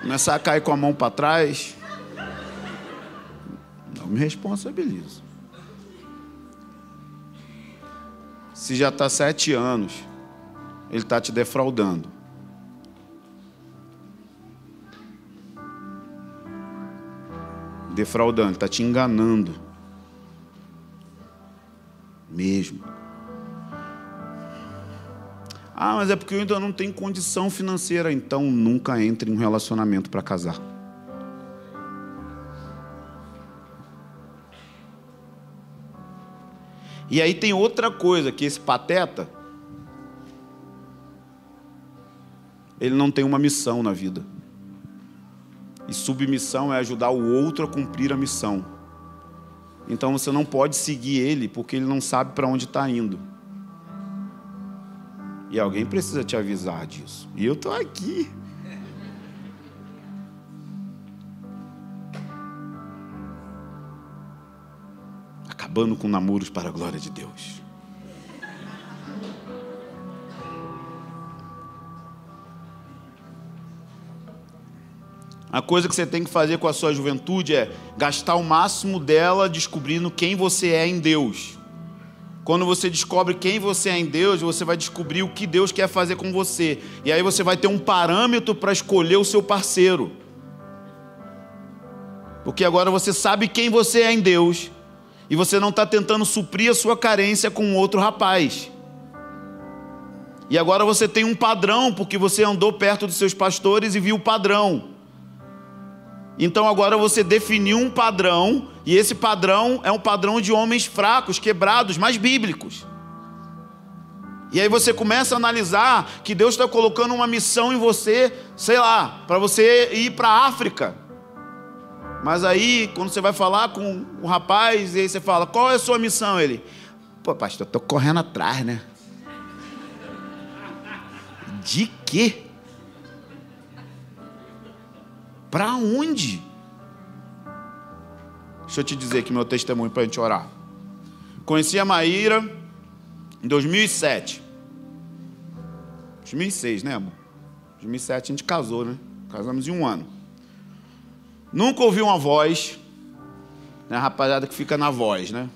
[0.02, 1.76] Começar a cair com a mão para trás.
[3.97, 5.24] Não me responsabilizo.
[8.54, 10.11] Se já está sete anos,
[10.92, 12.22] ele está te defraudando.
[17.94, 19.54] defraudando, está te enganando.
[22.30, 22.84] Mesmo.
[25.76, 28.12] Ah, mas é porque eu ainda não tenho condição financeira.
[28.12, 30.60] Então nunca entre em um relacionamento para casar.
[37.10, 39.28] E aí tem outra coisa que esse pateta
[42.82, 44.25] ele não tem uma missão na vida.
[45.88, 48.65] E submissão é ajudar o outro a cumprir a missão.
[49.88, 53.19] Então você não pode seguir ele porque ele não sabe para onde está indo.
[55.51, 57.29] E alguém precisa te avisar disso.
[57.36, 58.27] E eu estou aqui.
[65.47, 67.61] Acabando com namoros para a glória de Deus.
[75.52, 78.99] A coisa que você tem que fazer com a sua juventude é gastar o máximo
[78.99, 81.58] dela descobrindo quem você é em Deus.
[82.45, 85.89] Quando você descobre quem você é em Deus, você vai descobrir o que Deus quer
[85.89, 86.80] fazer com você.
[87.04, 90.14] E aí você vai ter um parâmetro para escolher o seu parceiro.
[92.45, 94.72] Porque agora você sabe quem você é em Deus.
[95.30, 98.72] E você não está tentando suprir a sua carência com outro rapaz.
[100.49, 104.16] E agora você tem um padrão, porque você andou perto dos seus pastores e viu
[104.16, 104.91] o padrão.
[106.39, 111.38] Então agora você definiu um padrão, e esse padrão é um padrão de homens fracos,
[111.39, 112.86] quebrados, mas bíblicos.
[114.51, 118.79] E aí você começa a analisar que Deus está colocando uma missão em você, sei
[118.79, 120.95] lá, para você ir para a África.
[122.23, 125.75] Mas aí, quando você vai falar com o rapaz, e aí você fala, qual é
[125.75, 126.39] a sua missão?
[126.39, 126.63] Ele,
[127.23, 128.82] pô, pastor, estou correndo atrás, né?
[131.63, 132.43] De quê?
[135.52, 136.41] Para onde?
[138.66, 140.47] Deixa eu te dizer aqui meu testemunho para a gente orar.
[141.45, 142.41] Conheci a Maíra
[143.43, 144.41] em 2007.
[146.22, 147.12] 2006, né, amor?
[147.82, 148.97] 2007 a gente casou, né?
[149.30, 150.08] Casamos em um ano.
[151.52, 152.80] Nunca ouvi uma voz,
[153.89, 153.97] né?
[153.97, 155.49] Rapaziada que fica na voz, né?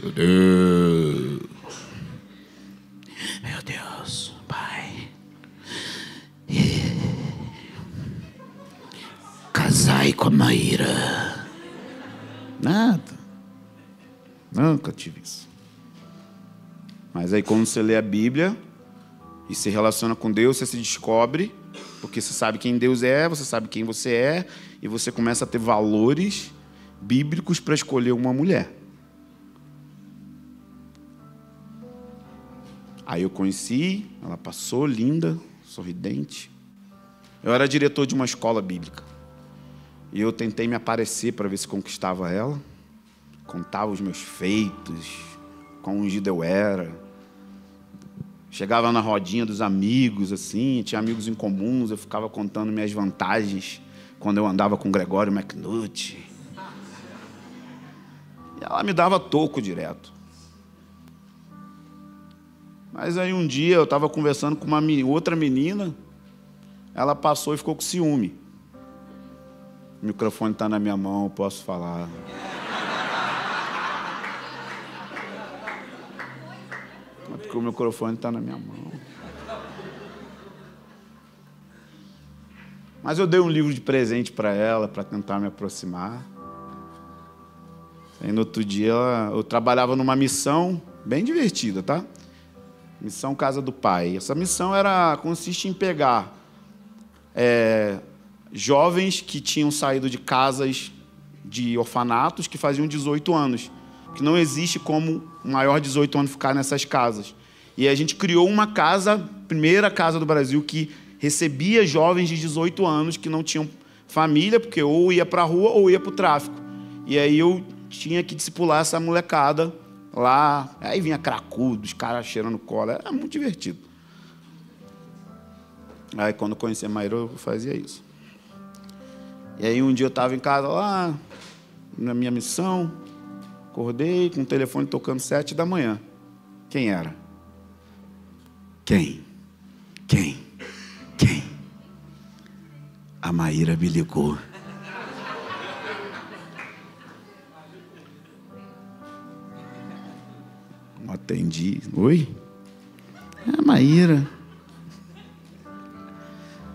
[0.00, 1.42] Meu Deus.
[3.42, 3.81] Meu Deus,
[10.10, 11.46] com a Maíra.
[12.62, 13.12] Nada.
[14.50, 15.46] Nunca tive isso.
[17.12, 18.56] Mas aí quando você lê a Bíblia
[19.50, 21.54] e se relaciona com Deus, você se descobre,
[22.00, 24.46] porque você sabe quem Deus é, você sabe quem você é,
[24.80, 26.50] e você começa a ter valores
[27.00, 28.74] bíblicos para escolher uma mulher.
[33.04, 36.50] Aí eu conheci, ela passou linda, sorridente.
[37.42, 39.11] Eu era diretor de uma escola bíblica.
[40.12, 42.60] E eu tentei me aparecer para ver se conquistava ela.
[43.46, 45.18] Contava os meus feitos,
[45.82, 46.92] quão ungido eu era.
[48.50, 53.80] Chegava na rodinha dos amigos, assim, tinha amigos em comuns, eu ficava contando minhas vantagens
[54.18, 56.18] quando eu andava com Gregório McNutt.
[58.60, 60.12] E ela me dava toco direto.
[62.92, 65.94] Mas aí um dia eu estava conversando com uma outra menina,
[66.94, 68.41] ela passou e ficou com ciúme.
[70.02, 72.08] O microfone está na minha mão, posso falar.
[77.28, 78.90] Porque o microfone está na minha mão.
[83.00, 86.24] Mas eu dei um livro de presente para ela, para tentar me aproximar.
[88.20, 88.92] Aí no outro dia
[89.30, 92.04] eu trabalhava numa missão bem divertida, tá?
[93.00, 94.16] Missão Casa do Pai.
[94.16, 96.32] Essa missão era consiste em pegar
[97.34, 97.98] é,
[98.52, 100.92] jovens que tinham saído de casas
[101.44, 103.70] de orfanatos que faziam 18 anos,
[104.14, 107.34] que não existe como maior de 18 anos ficar nessas casas.
[107.76, 112.84] E a gente criou uma casa, primeira casa do Brasil que recebia jovens de 18
[112.84, 113.68] anos que não tinham
[114.06, 116.54] família, porque ou ia para a rua ou ia para o tráfico.
[117.06, 119.72] E aí eu tinha que discipular essa molecada
[120.12, 120.74] lá.
[120.80, 122.92] Aí vinha cracudo, os caras cheirando cola.
[122.92, 123.78] Era muito divertido.
[126.16, 128.02] Aí quando eu conheci a Maíra, eu fazia isso.
[129.62, 131.14] E aí um dia eu estava em casa lá,
[131.96, 132.90] na minha missão,
[133.70, 136.00] acordei com o telefone tocando sete da manhã.
[136.68, 137.14] Quem era?
[138.84, 139.24] Quem?
[140.08, 140.44] Quem?
[141.16, 141.44] Quem?
[143.22, 144.36] A Maíra me ligou.
[151.08, 151.80] atendi.
[151.94, 152.28] Oi?
[153.46, 154.26] É a Maíra.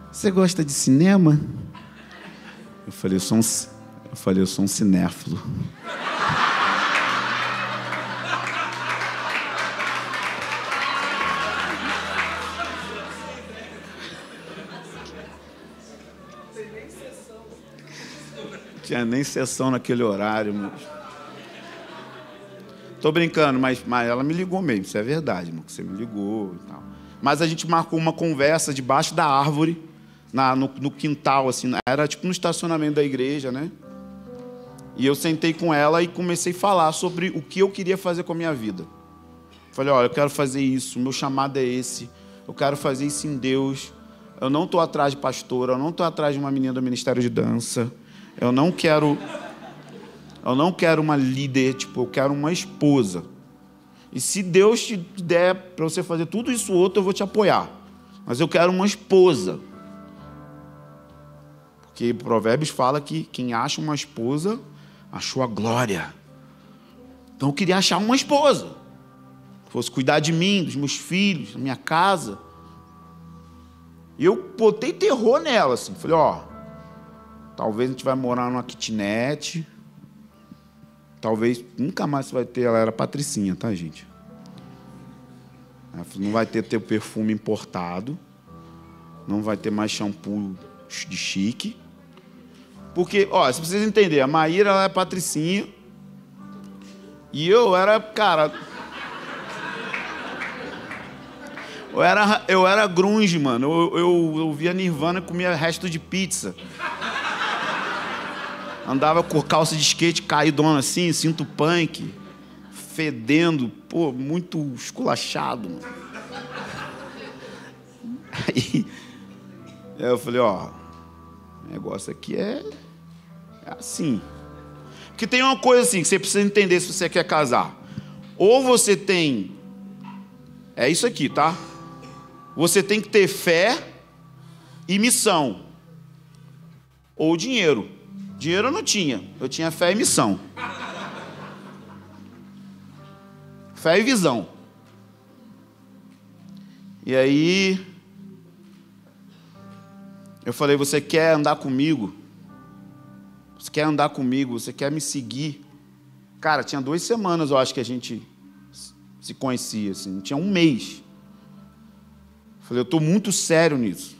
[0.09, 1.37] Você gosta de cinema?
[2.87, 3.41] Eu falei, eu sou um,
[4.09, 5.37] eu falei, eu sou um cinéfilo.
[18.83, 20.71] Tinha nem sessão naquele horário, mas...
[23.01, 25.97] Tô brincando, mas, mas ela me ligou mesmo, isso é verdade, irmão, que você me
[25.97, 26.81] ligou e tal.
[27.21, 29.86] Mas a gente marcou uma conversa debaixo da árvore,
[30.31, 33.71] na, no, no quintal, assim, era tipo no estacionamento da igreja, né?
[34.95, 38.23] E eu sentei com ela e comecei a falar sobre o que eu queria fazer
[38.23, 38.85] com a minha vida.
[39.71, 42.09] Falei, olha, eu quero fazer isso, meu chamado é esse,
[42.47, 43.93] eu quero fazer isso em Deus.
[44.39, 47.21] Eu não estou atrás de pastora, eu não estou atrás de uma menina do Ministério
[47.21, 47.91] de Dança,
[48.39, 49.17] eu não quero
[50.47, 53.25] eu não quero uma líder, tipo, eu quero uma esposa.
[54.13, 57.69] E se Deus te der para você fazer tudo isso outro, eu vou te apoiar.
[58.25, 59.59] Mas eu quero uma esposa.
[61.97, 64.59] Porque Provérbios fala que quem acha uma esposa
[65.11, 66.13] achou a glória.
[67.35, 68.67] Então eu queria achar uma esposa.
[69.65, 72.37] Que fosse cuidar de mim, dos meus filhos, da minha casa.
[74.15, 75.95] E eu botei terror nela, assim.
[75.95, 76.43] Falei, ó,
[77.55, 79.65] talvez a gente vai morar numa kitnet
[81.19, 82.61] Talvez nunca mais você vai ter.
[82.61, 84.07] Ela era patricinha, tá, gente?
[86.15, 88.15] Não vai ter teu perfume importado.
[89.27, 90.55] Não vai ter mais shampoo
[91.09, 91.75] de chique.
[92.97, 95.67] Porque, ó, você precisa entender, a Maíra ela é patricinha.
[97.31, 98.51] E eu era, cara.
[101.93, 103.91] Eu era, eu era grunge, mano.
[103.93, 106.55] Eu, eu, via Nirvana e comia resto de pizza.
[108.87, 112.11] Andava com calça de skate caidona assim, cinto punk,
[112.71, 115.69] fedendo, pô, muito esculachado.
[115.69, 115.81] Mano.
[118.47, 118.87] Aí
[119.99, 120.71] eu falei, ó,
[121.63, 122.63] o negócio aqui é,
[123.67, 124.21] é assim.
[125.09, 127.75] Porque tem uma coisa assim que você precisa entender se você quer casar.
[128.37, 129.51] Ou você tem.
[130.75, 131.53] É isso aqui, tá?
[132.55, 133.83] Você tem que ter fé
[134.87, 135.65] e missão.
[137.15, 137.89] Ou dinheiro.
[138.37, 140.39] Dinheiro eu não tinha, eu tinha fé e missão.
[143.73, 144.49] Fé e visão.
[147.05, 147.85] E aí,
[150.43, 152.16] eu falei: Você quer andar comigo?
[153.67, 154.57] Você quer andar comigo?
[154.57, 155.61] Você quer me seguir?
[156.39, 158.25] Cara, tinha duas semanas, eu acho que a gente
[159.19, 160.21] se conhecia, assim.
[160.21, 161.03] Tinha um mês.
[162.61, 164.15] Falei, eu estou muito sério nisso.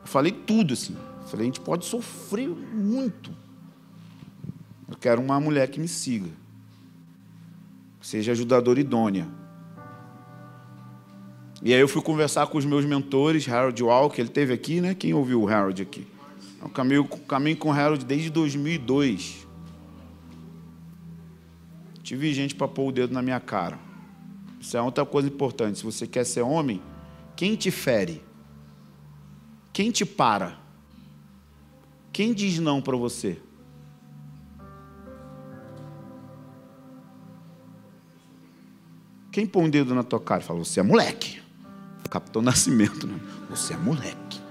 [0.00, 0.96] Eu falei tudo, assim.
[1.26, 3.30] Falei, a gente pode sofrer muito.
[4.88, 6.30] Eu quero uma mulher que me siga.
[8.00, 9.28] Seja ajudadora idônea.
[11.62, 14.94] E aí eu fui conversar com os meus mentores, Harold Walker, ele teve aqui, né?
[14.94, 16.06] Quem ouviu o Harold aqui?
[16.60, 19.46] Eu caminho, caminho com o Harold desde 2002.
[22.02, 23.78] Tive gente para pôr o dedo na minha cara.
[24.60, 25.78] Isso é outra coisa importante.
[25.78, 26.82] Se você quer ser homem,
[27.36, 28.22] quem te fere?
[29.72, 30.58] Quem te para?
[32.12, 33.40] Quem diz não para você?
[39.30, 41.40] Quem põe o dedo na tua cara e fala, você é moleque.
[42.10, 43.20] Capitão Nascimento, né?
[43.50, 44.47] Você é moleque.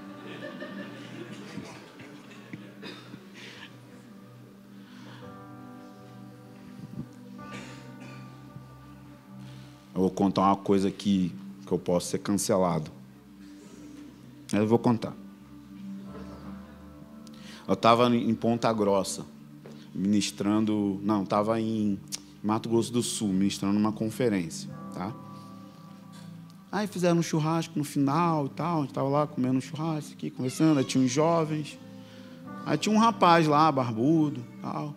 [9.98, 11.32] Eu vou contar uma coisa aqui
[11.66, 12.88] que eu posso ser cancelado.
[14.52, 15.12] Eu vou contar.
[17.66, 19.26] Eu estava em Ponta Grossa,
[19.92, 21.00] ministrando.
[21.02, 21.98] Não, estava em
[22.44, 24.70] Mato Grosso do Sul, ministrando uma conferência.
[24.94, 25.12] Tá?
[26.70, 28.76] Aí fizeram um churrasco no final e tal.
[28.76, 30.78] A gente estava lá comendo um churrasco aqui, conversando.
[30.78, 31.76] Aí tinha uns jovens.
[32.64, 34.94] Aí tinha um rapaz lá, barbudo, tal,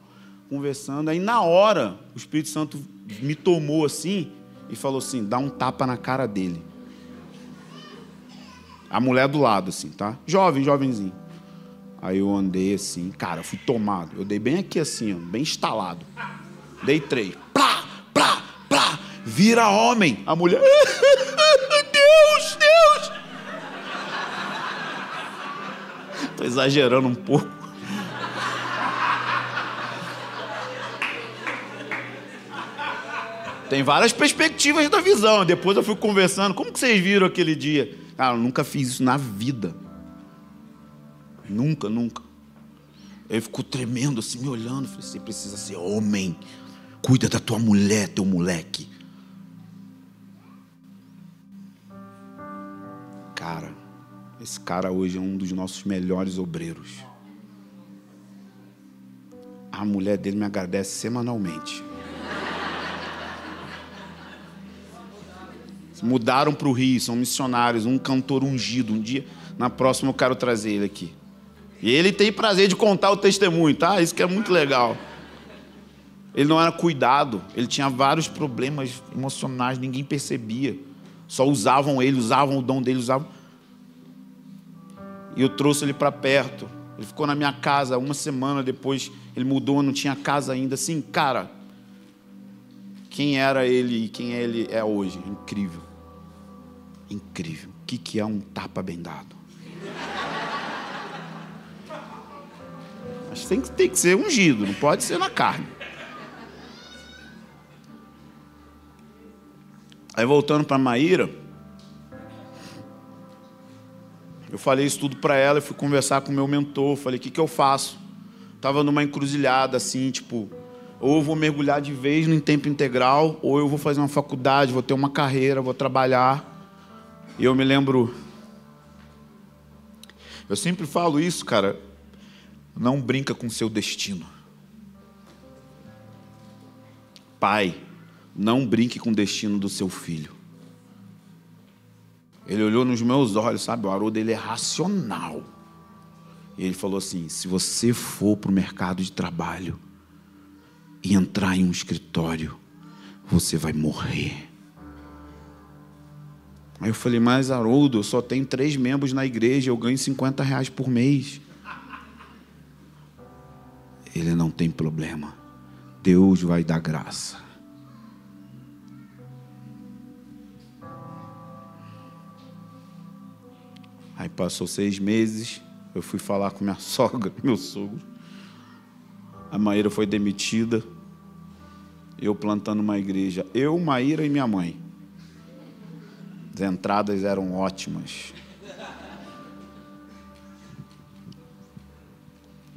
[0.47, 1.09] conversando.
[1.09, 2.79] Aí na hora, o Espírito Santo
[3.19, 4.31] me tomou assim
[4.71, 6.63] e falou assim: dá um tapa na cara dele.
[8.89, 10.17] A mulher do lado, assim, tá?
[10.25, 11.13] Jovem, jovenzinho.
[12.01, 14.17] Aí eu andei assim, cara, fui tomado.
[14.17, 16.03] Eu dei bem aqui assim, ó, bem instalado.
[16.83, 17.35] Dei três.
[17.53, 18.99] Plá, plá, plá.
[19.23, 20.23] Vira homem.
[20.25, 20.61] A mulher.
[21.93, 23.11] Deus, Deus.
[26.35, 27.60] Tô exagerando um pouco.
[33.71, 35.45] Tem várias perspectivas da visão.
[35.45, 36.53] Depois eu fui conversando.
[36.53, 37.97] Como que vocês viram aquele dia?
[38.17, 39.73] Cara, eu nunca fiz isso na vida.
[41.47, 42.21] Nunca, nunca.
[43.29, 44.89] Ele ficou tremendo assim, me olhando.
[44.89, 46.37] Falei, você precisa ser homem.
[47.01, 48.89] Cuida da tua mulher, teu moleque.
[53.33, 53.73] Cara,
[54.41, 57.05] esse cara hoje é um dos nossos melhores obreiros.
[59.71, 61.81] A mulher dele me agradece semanalmente.
[66.01, 68.93] Mudaram para o Rio, são missionários, um cantor ungido.
[68.93, 69.25] Um dia,
[69.57, 71.13] na próxima, eu quero trazer ele aqui.
[71.81, 74.01] E ele tem prazer de contar o testemunho, tá?
[74.01, 74.95] Isso que é muito legal.
[76.33, 80.77] Ele não era cuidado, ele tinha vários problemas emocionais, ninguém percebia.
[81.27, 83.27] Só usavam ele, usavam o dom dele, usavam.
[85.35, 86.69] E eu trouxe ele para perto.
[86.97, 90.75] Ele ficou na minha casa uma semana depois, ele mudou, não tinha casa ainda.
[90.75, 91.49] Assim, cara,
[93.09, 95.19] quem era ele e quem ele é hoje?
[95.25, 95.90] Incrível.
[97.11, 97.69] Incrível.
[97.69, 99.35] O que, que é um tapa bem dado?
[103.29, 105.67] Mas tem que, tem que ser ungido, não pode ser na carne.
[110.13, 111.29] Aí voltando para Maíra,
[114.49, 116.95] eu falei isso tudo para ela e fui conversar com o meu mentor.
[116.95, 117.99] Falei: o que, que eu faço?
[118.55, 120.49] Estava numa encruzilhada assim, tipo,
[120.99, 124.71] ou eu vou mergulhar de vez no tempo integral, ou eu vou fazer uma faculdade,
[124.71, 126.50] vou ter uma carreira, vou trabalhar.
[127.37, 128.13] E eu me lembro.
[130.47, 131.79] Eu sempre falo isso, cara.
[132.77, 134.25] Não brinca com seu destino.
[137.39, 137.75] Pai,
[138.35, 140.35] não brinque com o destino do seu filho.
[142.45, 143.87] Ele olhou nos meus olhos, sabe?
[143.87, 145.43] O Haroldo ele é racional.
[146.57, 149.79] E ele falou assim: se você for para o mercado de trabalho
[151.03, 152.57] e entrar em um escritório,
[153.25, 154.50] você vai morrer.
[156.81, 160.43] Aí eu falei, mas Haroldo, eu só tenho três membros na igreja, eu ganho 50
[160.43, 161.39] reais por mês.
[164.15, 165.35] Ele não tem problema.
[166.01, 167.37] Deus vai dar graça.
[174.17, 175.61] Aí passou seis meses,
[175.93, 178.01] eu fui falar com minha sogra, meu sogro.
[179.51, 180.83] A Maíra foi demitida.
[182.19, 183.45] Eu plantando uma igreja.
[183.53, 184.80] Eu, Maíra e minha mãe.
[186.53, 188.33] As entradas eram ótimas.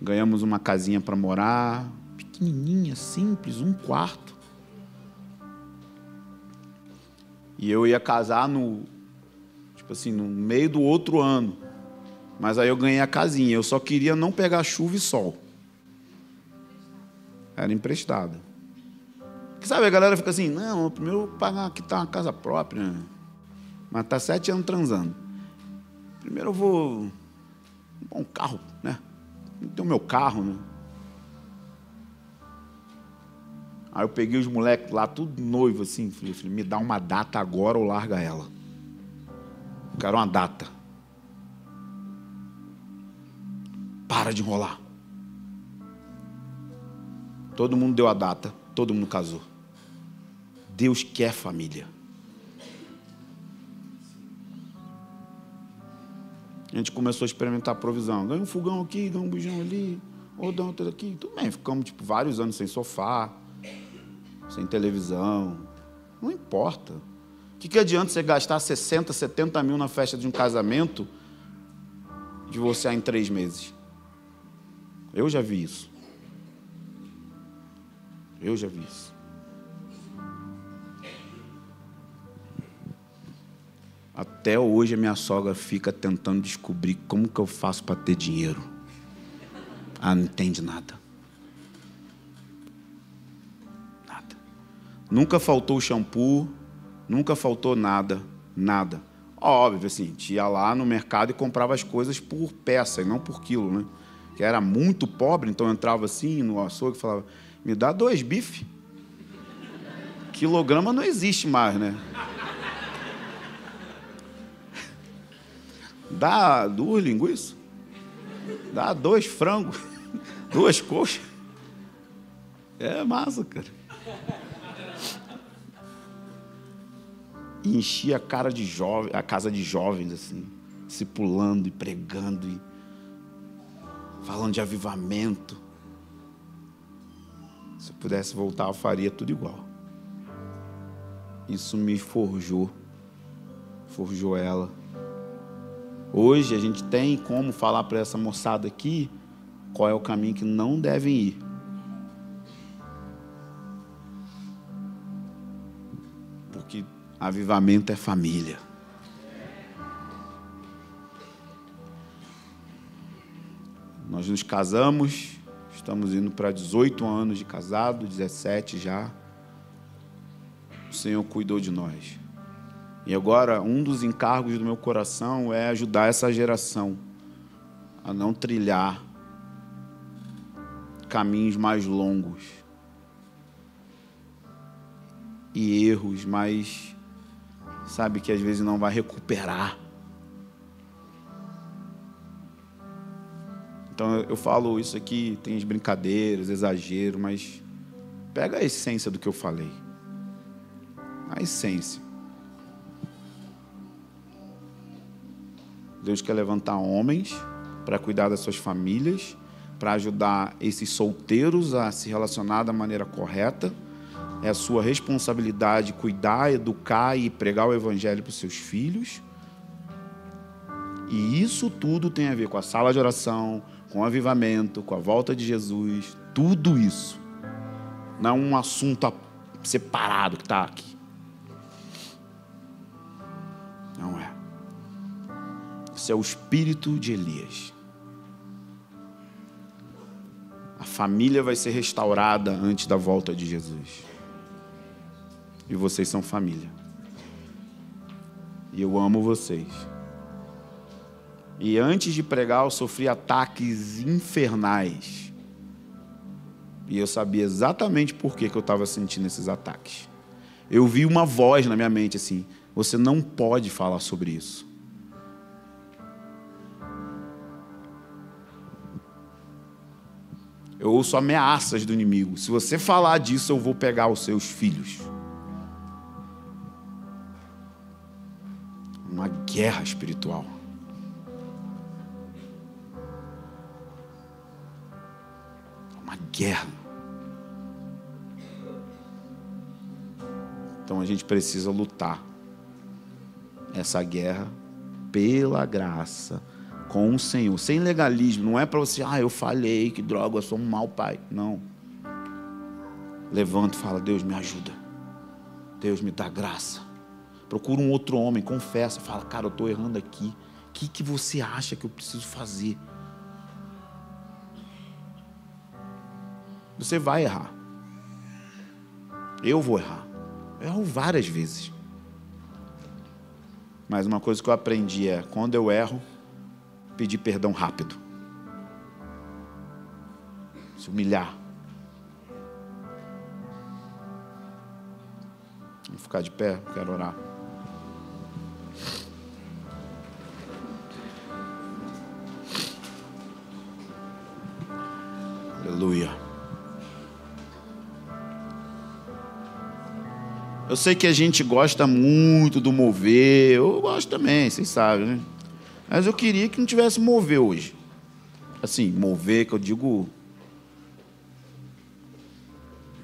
[0.00, 4.34] Ganhamos uma casinha para morar, pequenininha, simples, um quarto.
[7.58, 8.82] E eu ia casar no,
[9.74, 11.56] tipo assim, no meio do outro ano.
[12.38, 13.54] Mas aí eu ganhei a casinha.
[13.54, 15.38] Eu só queria não pegar chuva e sol.
[17.56, 18.38] Era emprestada.
[19.52, 22.82] Porque, sabe, a galera fica assim, não, primeiro pagar aqui tá uma casa própria.
[22.82, 23.13] Né?
[23.94, 25.14] Mas tá sete anos transando.
[26.20, 27.12] Primeiro eu vou.
[28.10, 28.98] Um carro, né?
[29.76, 30.56] Tem o meu carro, né?
[33.92, 36.10] Aí eu peguei os moleques lá, tudo noivo assim.
[36.10, 38.46] Falei, falei, me dá uma data agora ou larga ela.
[39.92, 40.66] Eu quero uma data.
[44.08, 44.80] Para de enrolar.
[47.54, 49.40] Todo mundo deu a data, todo mundo casou.
[50.76, 51.93] Deus quer família.
[56.74, 58.26] A gente começou a experimentar provisão.
[58.26, 59.98] Ganha um fogão aqui, ganha um bujão ali,
[60.36, 61.16] ou dá outro aqui.
[61.18, 63.32] Tudo bem, ficamos tipo, vários anos sem sofá
[64.48, 65.68] sem televisão.
[66.20, 66.92] Não importa.
[66.92, 71.06] O que, que adianta você gastar 60, 70 mil na festa de um casamento
[72.50, 73.72] divorciar em três meses?
[75.12, 75.90] Eu já vi isso.
[78.40, 79.13] Eu já vi isso.
[84.14, 88.62] Até hoje a minha sogra fica tentando descobrir como que eu faço para ter dinheiro.
[90.00, 91.04] Ah, não entende nada.
[95.10, 96.48] Nunca faltou shampoo,
[97.08, 98.20] nunca faltou nada,
[98.56, 99.00] nada.
[99.40, 103.40] Óbvio, assim, ia lá no mercado e comprava as coisas por peça e não por
[103.40, 103.84] quilo, né?
[104.36, 107.24] Que era muito pobre, então eu entrava assim no açougue e falava:
[107.64, 108.66] me dá dois bife.
[110.32, 111.94] Quilograma não existe mais, né?
[116.10, 117.56] Dá duas linguiças,
[118.72, 119.78] dá dois frangos,
[120.52, 121.22] duas coxas.
[122.78, 123.66] É massa, cara.
[127.64, 130.46] e enchia a cara de jovem, a casa de jovens assim,
[130.86, 132.60] se pulando e pregando e
[134.22, 135.58] falando de avivamento.
[137.78, 139.64] Se eu pudesse voltar, eu faria tudo igual.
[141.48, 142.70] Isso me forjou,
[143.88, 144.70] forjou ela.
[146.16, 149.10] Hoje a gente tem como falar para essa moçada aqui
[149.72, 151.38] qual é o caminho que não devem ir.
[156.52, 156.84] Porque
[157.18, 158.60] Avivamento é família.
[164.08, 165.32] Nós nos casamos,
[165.74, 169.10] estamos indo para 18 anos de casado, 17 já.
[170.88, 172.23] O Senhor cuidou de nós.
[173.06, 176.96] E agora, um dos encargos do meu coração é ajudar essa geração
[178.02, 179.02] a não trilhar
[181.08, 182.42] caminhos mais longos
[185.54, 186.94] e erros mais
[187.86, 189.78] sabe que às vezes não vai recuperar.
[193.94, 197.62] Então eu falo isso aqui, tem as brincadeiras, exagero, mas
[198.32, 199.70] pega a essência do que eu falei.
[201.30, 202.03] A essência.
[206.04, 207.34] Deus quer levantar homens
[207.84, 209.36] para cuidar das suas famílias,
[209.78, 213.72] para ajudar esses solteiros a se relacionar da maneira correta
[214.44, 219.22] é a sua responsabilidade cuidar, educar e pregar o evangelho para os seus filhos.
[221.08, 224.94] E isso tudo tem a ver com a sala de oração, com o avivamento, com
[224.94, 227.18] a volta de Jesus, tudo isso.
[228.20, 229.10] Não é um assunto
[229.62, 230.93] separado que está aqui.
[235.94, 237.72] Isso é o espírito de Elias.
[240.78, 244.04] A família vai ser restaurada antes da volta de Jesus.
[245.68, 246.68] E vocês são família.
[248.72, 249.68] E eu amo vocês.
[251.58, 255.32] E antes de pregar, eu sofri ataques infernais.
[256.88, 260.08] E eu sabia exatamente por que, que eu estava sentindo esses ataques.
[260.70, 262.44] Eu vi uma voz na minha mente assim:
[262.74, 264.66] você não pode falar sobre isso.
[270.84, 272.36] Eu ouço ameaças do inimigo.
[272.36, 275.00] Se você falar disso, eu vou pegar os seus filhos.
[279.14, 280.44] uma guerra espiritual.
[286.02, 286.66] Uma guerra.
[290.84, 292.22] Então a gente precisa lutar
[293.72, 294.46] essa guerra
[295.10, 296.42] pela graça
[296.94, 298.52] com o Senhor, sem legalismo.
[298.52, 301.18] Não é para você, ah, eu falei que droga, eu sou um mau pai.
[301.28, 301.60] Não.
[303.32, 304.70] Levanta e fala: Deus me ajuda.
[305.80, 306.82] Deus me dá graça.
[307.48, 310.32] Procura um outro homem, confessa, fala, cara, eu estou errando aqui.
[310.68, 312.78] O que, que você acha que eu preciso fazer?
[316.78, 317.52] Você vai errar.
[319.42, 320.06] Eu vou errar.
[320.60, 321.72] Eu erro várias vezes.
[323.88, 326.00] Mas uma coisa que eu aprendi é: quando eu erro,
[326.96, 327.96] pedir perdão rápido.
[330.78, 331.34] Se humilhar.
[335.86, 337.14] Vamos ficar de pé, quero orar.
[345.66, 346.10] Aleluia.
[350.68, 355.20] Eu sei que a gente gosta muito do mover, eu gosto também, vocês sabem, né?
[355.88, 357.74] Mas eu queria que não tivesse mover hoje.
[358.62, 360.08] Assim, mover, que eu digo.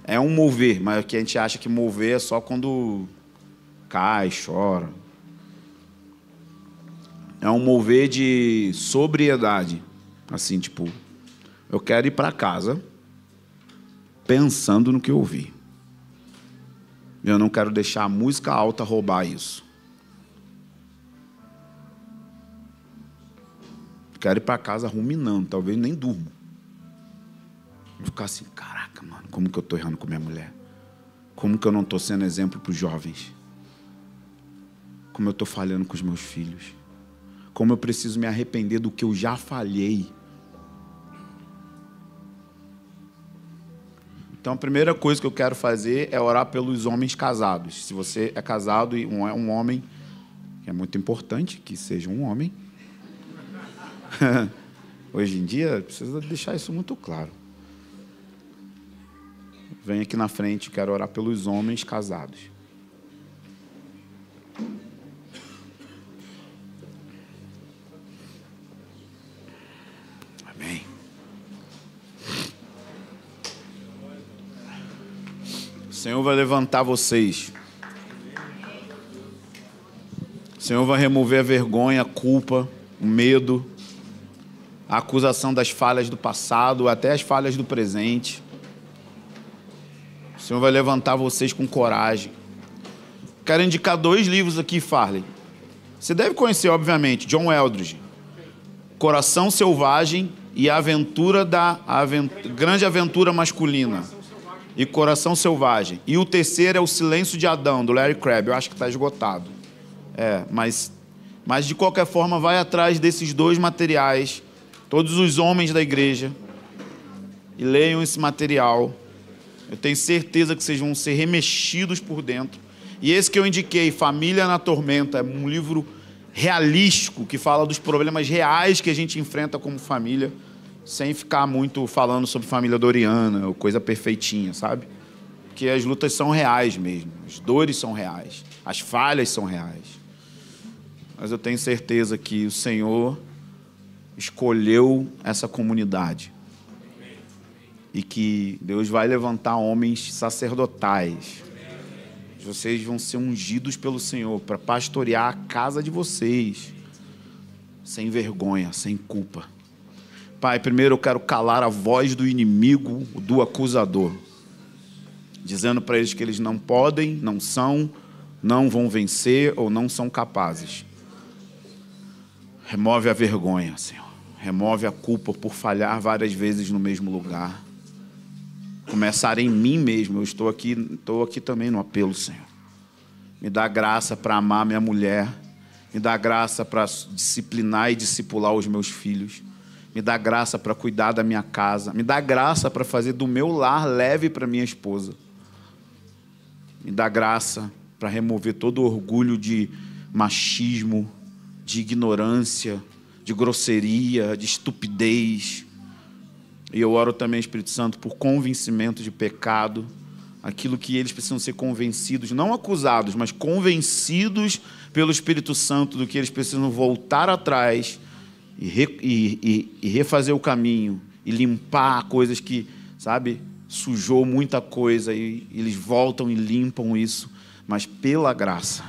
[0.05, 3.07] É um mover, mas que a gente acha que mover é só quando
[3.89, 4.89] cai, chora.
[7.40, 9.82] É um mover de sobriedade.
[10.31, 10.89] Assim, tipo,
[11.70, 12.82] eu quero ir para casa
[14.27, 15.52] pensando no que eu ouvi.
[17.23, 19.65] Eu não quero deixar a música alta roubar isso.
[24.20, 26.26] Quero ir para casa ruminando, talvez nem durmo.
[27.97, 30.52] Vou ficar assim, caraca, mano, como que eu estou errando com minha mulher?
[31.34, 33.34] Como que eu não estou sendo exemplo para os jovens?
[35.12, 36.74] Como eu estou falhando com os meus filhos?
[37.55, 40.12] Como eu preciso me arrepender do que eu já falhei?
[44.38, 47.86] Então a primeira coisa que eu quero fazer é orar pelos homens casados.
[47.86, 49.82] Se você é casado e é um homem,
[50.66, 52.52] é muito importante que seja um homem.
[55.12, 57.30] Hoje em dia, precisa deixar isso muito claro.
[59.84, 62.50] Vem aqui na frente, quero orar pelos homens casados.
[76.00, 77.52] Senhor vai levantar vocês.
[80.58, 82.66] O Senhor vai remover a vergonha, a culpa,
[82.98, 83.66] o medo,
[84.90, 88.42] a acusação das falhas do passado, até as falhas do presente.
[90.36, 92.32] O Senhor vai levantar vocês com coragem.
[93.46, 95.24] Quero indicar dois livros aqui, Farley.
[96.00, 98.00] Você deve conhecer, obviamente, John Eldridge.
[98.98, 102.32] Coração Selvagem e a Aventura da Avent...
[102.56, 104.02] Grande Aventura Masculina
[104.76, 106.00] e Coração Selvagem.
[106.04, 108.48] E o terceiro é O Silêncio de Adão, do Larry Crabb.
[108.48, 109.44] Eu acho que está esgotado.
[110.16, 110.90] É, mas,
[111.46, 114.42] mas de qualquer forma, vai atrás desses dois materiais,
[114.90, 116.32] todos os homens da igreja,
[117.56, 118.92] e leiam esse material.
[119.70, 122.60] Eu tenho certeza que vocês vão ser remexidos por dentro.
[123.00, 125.86] E esse que eu indiquei, Família na Tormenta, é um livro
[126.32, 130.32] realístico que fala dos problemas reais que a gente enfrenta como família
[130.84, 134.88] sem ficar muito falando sobre família doriana ou coisa perfeitinha, sabe?
[135.48, 140.00] Porque as lutas são reais mesmo, as dores são reais, as falhas são reais.
[141.18, 143.18] Mas eu tenho certeza que o Senhor
[144.16, 146.32] escolheu essa comunidade
[147.92, 151.42] e que Deus vai levantar homens sacerdotais.
[152.42, 156.72] Vocês vão ser ungidos pelo Senhor para pastorear a casa de vocês,
[157.84, 159.46] sem vergonha, sem culpa.
[160.40, 164.12] Pai, primeiro eu quero calar a voz do inimigo, do acusador,
[165.44, 167.90] dizendo para eles que eles não podem, não são,
[168.42, 170.86] não vão vencer ou não são capazes.
[172.70, 174.06] Remove a vergonha, Senhor.
[174.38, 177.60] Remove a culpa por falhar várias vezes no mesmo lugar.
[178.88, 180.20] Começar em mim mesmo.
[180.20, 182.47] Eu estou aqui, estou aqui também no apelo, Senhor.
[183.42, 185.28] Me dá graça para amar minha mulher.
[185.92, 189.42] Me dá graça para disciplinar e discipular os meus filhos
[189.92, 193.48] me dá graça para cuidar da minha casa, me dá graça para fazer do meu
[193.48, 195.14] lar leve para minha esposa.
[196.84, 199.68] Me dá graça para remover todo orgulho de
[200.12, 201.10] machismo,
[201.70, 202.82] de ignorância,
[203.24, 205.64] de grosseria, de estupidez.
[206.72, 209.86] E eu oro também, Espírito Santo, por convencimento de pecado,
[210.42, 214.60] aquilo que eles precisam ser convencidos, não acusados, mas convencidos
[214.92, 218.01] pelo Espírito Santo do que eles precisam voltar atrás
[218.59, 222.66] e, re, e, e, e refazer o caminho e limpar coisas que,
[222.98, 227.30] sabe, sujou muita coisa e, eles voltam e limpam isso,
[227.64, 228.82] mas pela graça,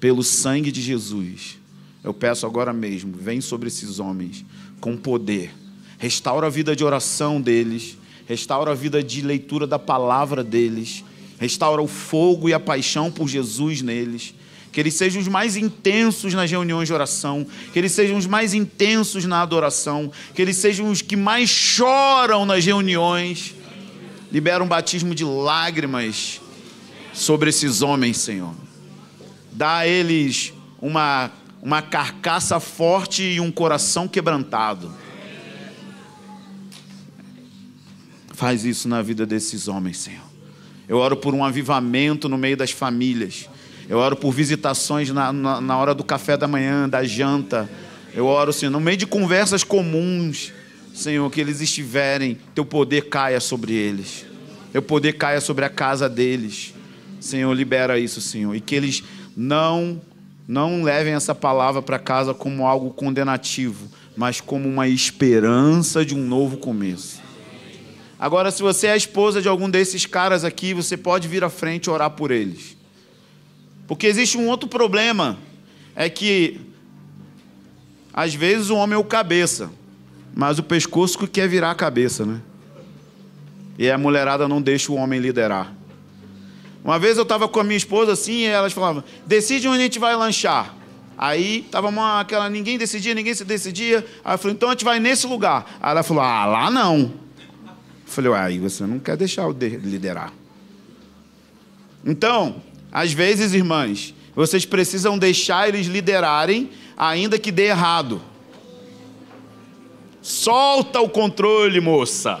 [0.00, 1.59] pelo sangue de Jesus,
[2.02, 4.44] eu peço agora mesmo, vem sobre esses homens
[4.80, 5.52] com poder,
[5.98, 11.04] restaura a vida de oração deles, restaura a vida de leitura da palavra deles,
[11.38, 14.34] restaura o fogo e a paixão por Jesus neles.
[14.72, 18.54] Que eles sejam os mais intensos nas reuniões de oração, que eles sejam os mais
[18.54, 23.56] intensos na adoração, que eles sejam os que mais choram nas reuniões,
[24.32, 26.40] Libera um batismo de lágrimas
[27.12, 28.54] sobre esses homens, Senhor.
[29.50, 31.32] Dá a eles uma,
[31.62, 34.92] uma carcaça forte e um coração quebrantado.
[38.32, 40.24] Faz isso na vida desses homens, Senhor.
[40.88, 43.48] Eu oro por um avivamento no meio das famílias.
[43.88, 47.68] Eu oro por visitações na, na, na hora do café da manhã, da janta.
[48.14, 50.52] Eu oro, Senhor, no meio de conversas comuns,
[50.94, 54.24] Senhor, que eles estiverem, teu poder caia sobre eles.
[54.72, 56.74] Teu poder caia sobre a casa deles.
[57.20, 58.54] Senhor, libera isso, Senhor.
[58.54, 59.02] E que eles
[59.36, 60.00] não
[60.50, 66.26] não levem essa palavra para casa como algo condenativo, mas como uma esperança de um
[66.26, 67.22] novo começo.
[68.18, 71.48] Agora, se você é a esposa de algum desses caras aqui, você pode vir à
[71.48, 72.76] frente e orar por eles.
[73.86, 75.38] Porque existe um outro problema,
[75.94, 76.60] é que
[78.12, 79.70] às vezes o homem é o cabeça,
[80.34, 82.40] mas o pescoço que quer virar a cabeça, né?
[83.78, 85.79] E a mulherada não deixa o homem liderar.
[86.82, 89.82] Uma vez eu estava com a minha esposa assim, e elas falavam: decide onde a
[89.82, 90.74] gente vai lanchar.
[91.16, 94.06] Aí tava uma, aquela, ninguém decidia, ninguém se decidia.
[94.24, 95.76] Aí eu falei, então a gente vai nesse lugar.
[95.78, 97.12] Aí ela falou, ah, lá não.
[97.68, 97.72] Eu
[98.06, 100.32] falei, aí você não quer deixar o liderar.
[102.02, 108.22] Então, às vezes, irmãs, vocês precisam deixar eles liderarem, ainda que dê errado.
[110.22, 112.40] Solta o controle, moça.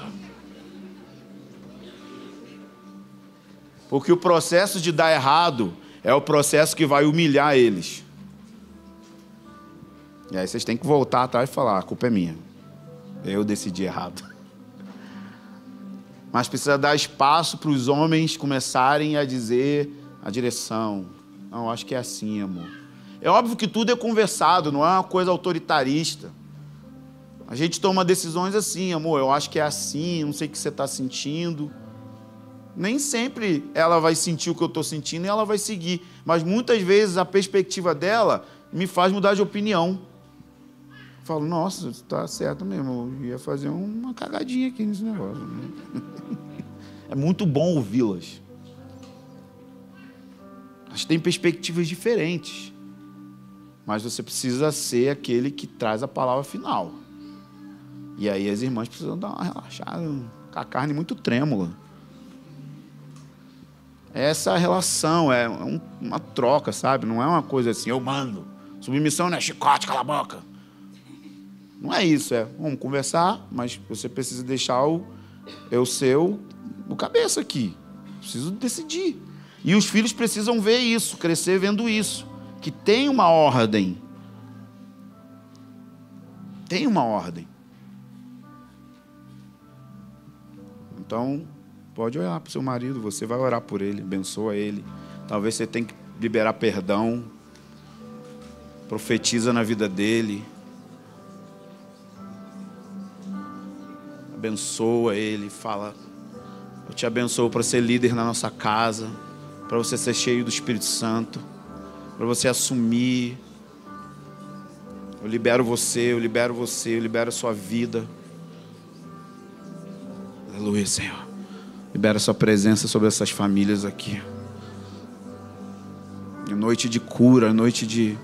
[3.90, 8.04] Porque o processo de dar errado é o processo que vai humilhar eles.
[10.30, 12.38] E aí vocês têm que voltar atrás e falar: a culpa é minha.
[13.24, 14.22] Eu decidi errado.
[16.32, 19.90] Mas precisa dar espaço para os homens começarem a dizer
[20.22, 21.06] a direção.
[21.50, 22.70] Não, acho que é assim, amor.
[23.20, 26.30] É óbvio que tudo é conversado, não é uma coisa autoritarista.
[27.48, 30.56] A gente toma decisões assim, amor, eu acho que é assim, não sei o que
[30.56, 31.72] você está sentindo
[32.76, 36.02] nem sempre ela vai sentir o que eu estou sentindo e ela vai seguir.
[36.24, 40.00] Mas muitas vezes a perspectiva dela me faz mudar de opinião.
[41.24, 45.42] Falo, nossa, está certo mesmo, eu ia fazer uma cagadinha aqui nesse negócio.
[47.10, 48.40] É muito bom ouvi-las.
[50.86, 52.72] Elas têm perspectivas diferentes.
[53.84, 56.92] Mas você precisa ser aquele que traz a palavra final.
[58.16, 60.00] E aí as irmãs precisam dar uma relaxada,
[60.52, 61.70] com a carne muito trêmula.
[64.12, 65.48] Essa relação é
[66.00, 67.06] uma troca, sabe?
[67.06, 68.46] Não é uma coisa assim, eu mando.
[68.80, 70.38] Submissão não é chicote, cala a boca.
[71.80, 75.06] Não é isso, é vamos conversar, mas você precisa deixar o
[75.70, 76.40] eu seu
[76.88, 77.76] o cabeça aqui.
[78.18, 79.20] Preciso decidir.
[79.64, 82.26] E os filhos precisam ver isso, crescer vendo isso,
[82.60, 84.00] que tem uma ordem.
[86.68, 87.48] Tem uma ordem.
[90.98, 91.46] Então,
[92.00, 94.82] Pode olhar para o seu marido, você vai orar por ele, abençoa ele.
[95.28, 97.22] Talvez você tenha que liberar perdão.
[98.88, 100.42] Profetiza na vida dele.
[104.34, 105.94] Abençoa ele, fala:
[106.88, 109.10] Eu te abençoo para ser líder na nossa casa,
[109.68, 111.38] para você ser cheio do Espírito Santo,
[112.16, 113.36] para você assumir.
[115.20, 118.06] Eu libero você, eu libero você, eu libero a sua vida.
[120.48, 121.29] Aleluia, Senhor.
[121.92, 124.22] Libera sua presença sobre essas famílias aqui.
[126.48, 128.16] É noite de cura, noite de.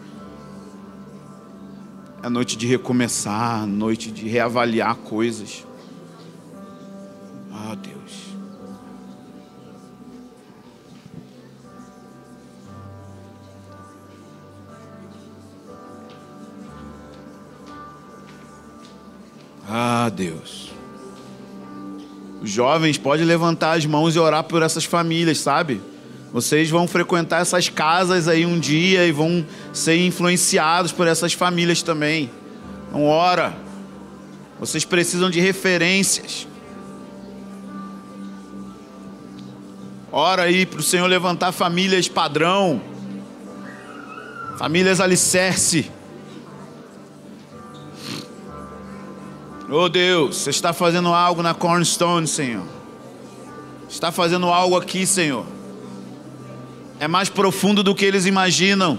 [2.22, 5.64] É noite de recomeçar, noite de reavaliar coisas.
[7.52, 8.36] Ah, Deus.
[19.68, 20.75] Ah, Deus.
[22.50, 25.80] Jovens podem levantar as mãos e orar por essas famílias, sabe?
[26.32, 31.82] Vocês vão frequentar essas casas aí um dia e vão ser influenciados por essas famílias
[31.82, 32.30] também.
[32.88, 33.54] Então, ora.
[34.58, 36.46] Vocês precisam de referências.
[40.10, 42.80] Ora aí para o Senhor levantar famílias padrão,
[44.56, 45.90] famílias alicerce.
[49.78, 52.64] Oh Deus, você está fazendo algo na Cornerstone, Senhor.
[53.90, 55.44] Está fazendo algo aqui, Senhor.
[56.98, 58.98] É mais profundo do que eles imaginam.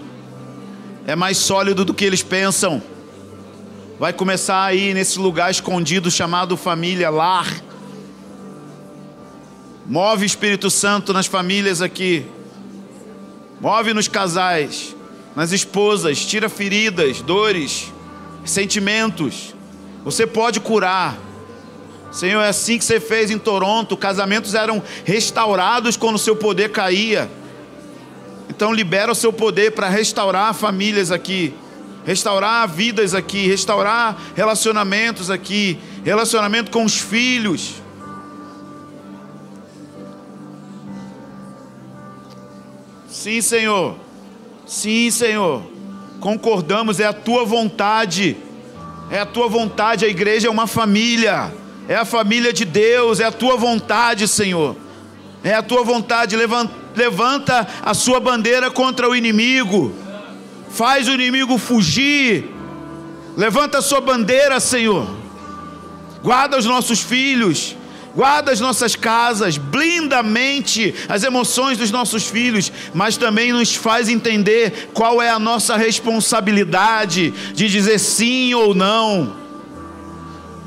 [1.08, 2.80] É mais sólido do que eles pensam.
[3.99, 7.52] Vai começar aí nesse lugar escondido chamado família, lar.
[9.84, 12.24] Move Espírito Santo nas famílias aqui.
[13.60, 14.95] Move nos casais,
[15.36, 17.91] nas esposas, tira feridas, dores,
[18.45, 19.57] sentimentos.
[20.08, 21.20] Você pode curar.
[22.14, 23.98] Senhor, é assim que você fez em Toronto.
[23.98, 27.30] Casamentos eram restaurados quando o seu poder caía.
[28.50, 31.54] Então, libera o seu poder para restaurar famílias aqui,
[32.06, 37.74] restaurar vidas aqui, restaurar relacionamentos aqui, relacionamento com os filhos.
[43.10, 43.98] Sim, Senhor.
[44.66, 45.64] Sim, Senhor.
[46.22, 48.47] Concordamos, é a tua vontade.
[49.10, 51.54] É a tua vontade, a igreja é uma família.
[51.88, 54.76] É a família de Deus, é a tua vontade, Senhor.
[55.42, 59.94] É a tua vontade, levanta, a sua bandeira contra o inimigo.
[60.70, 62.54] Faz o inimigo fugir.
[63.38, 65.08] Levanta a sua bandeira, Senhor.
[66.22, 67.77] Guarda os nossos filhos
[68.18, 73.76] guarda as nossas casas, blinda a mente, as emoções dos nossos filhos, mas também nos
[73.76, 79.35] faz entender qual é a nossa responsabilidade de dizer sim ou não,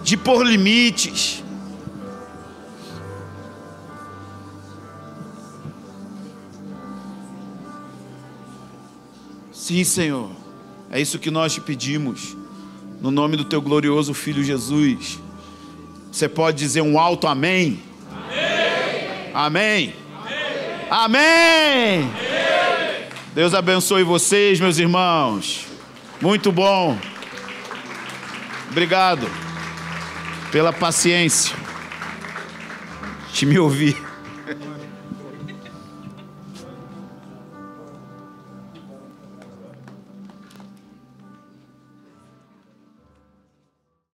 [0.05, 1.43] de pôr limites.
[9.52, 10.31] Sim, Senhor,
[10.89, 12.36] é isso que nós te pedimos,
[13.01, 15.18] no nome do teu glorioso Filho Jesus.
[16.11, 17.81] Você pode dizer um alto amém?
[19.32, 19.35] Amém.
[19.35, 19.95] Amém.
[20.91, 22.03] Amém.
[22.03, 22.31] amém.
[23.32, 25.66] Deus abençoe vocês, meus irmãos.
[26.20, 26.99] Muito bom.
[28.70, 29.31] Obrigado
[30.51, 31.57] pela paciência
[33.32, 34.10] de me ouvir.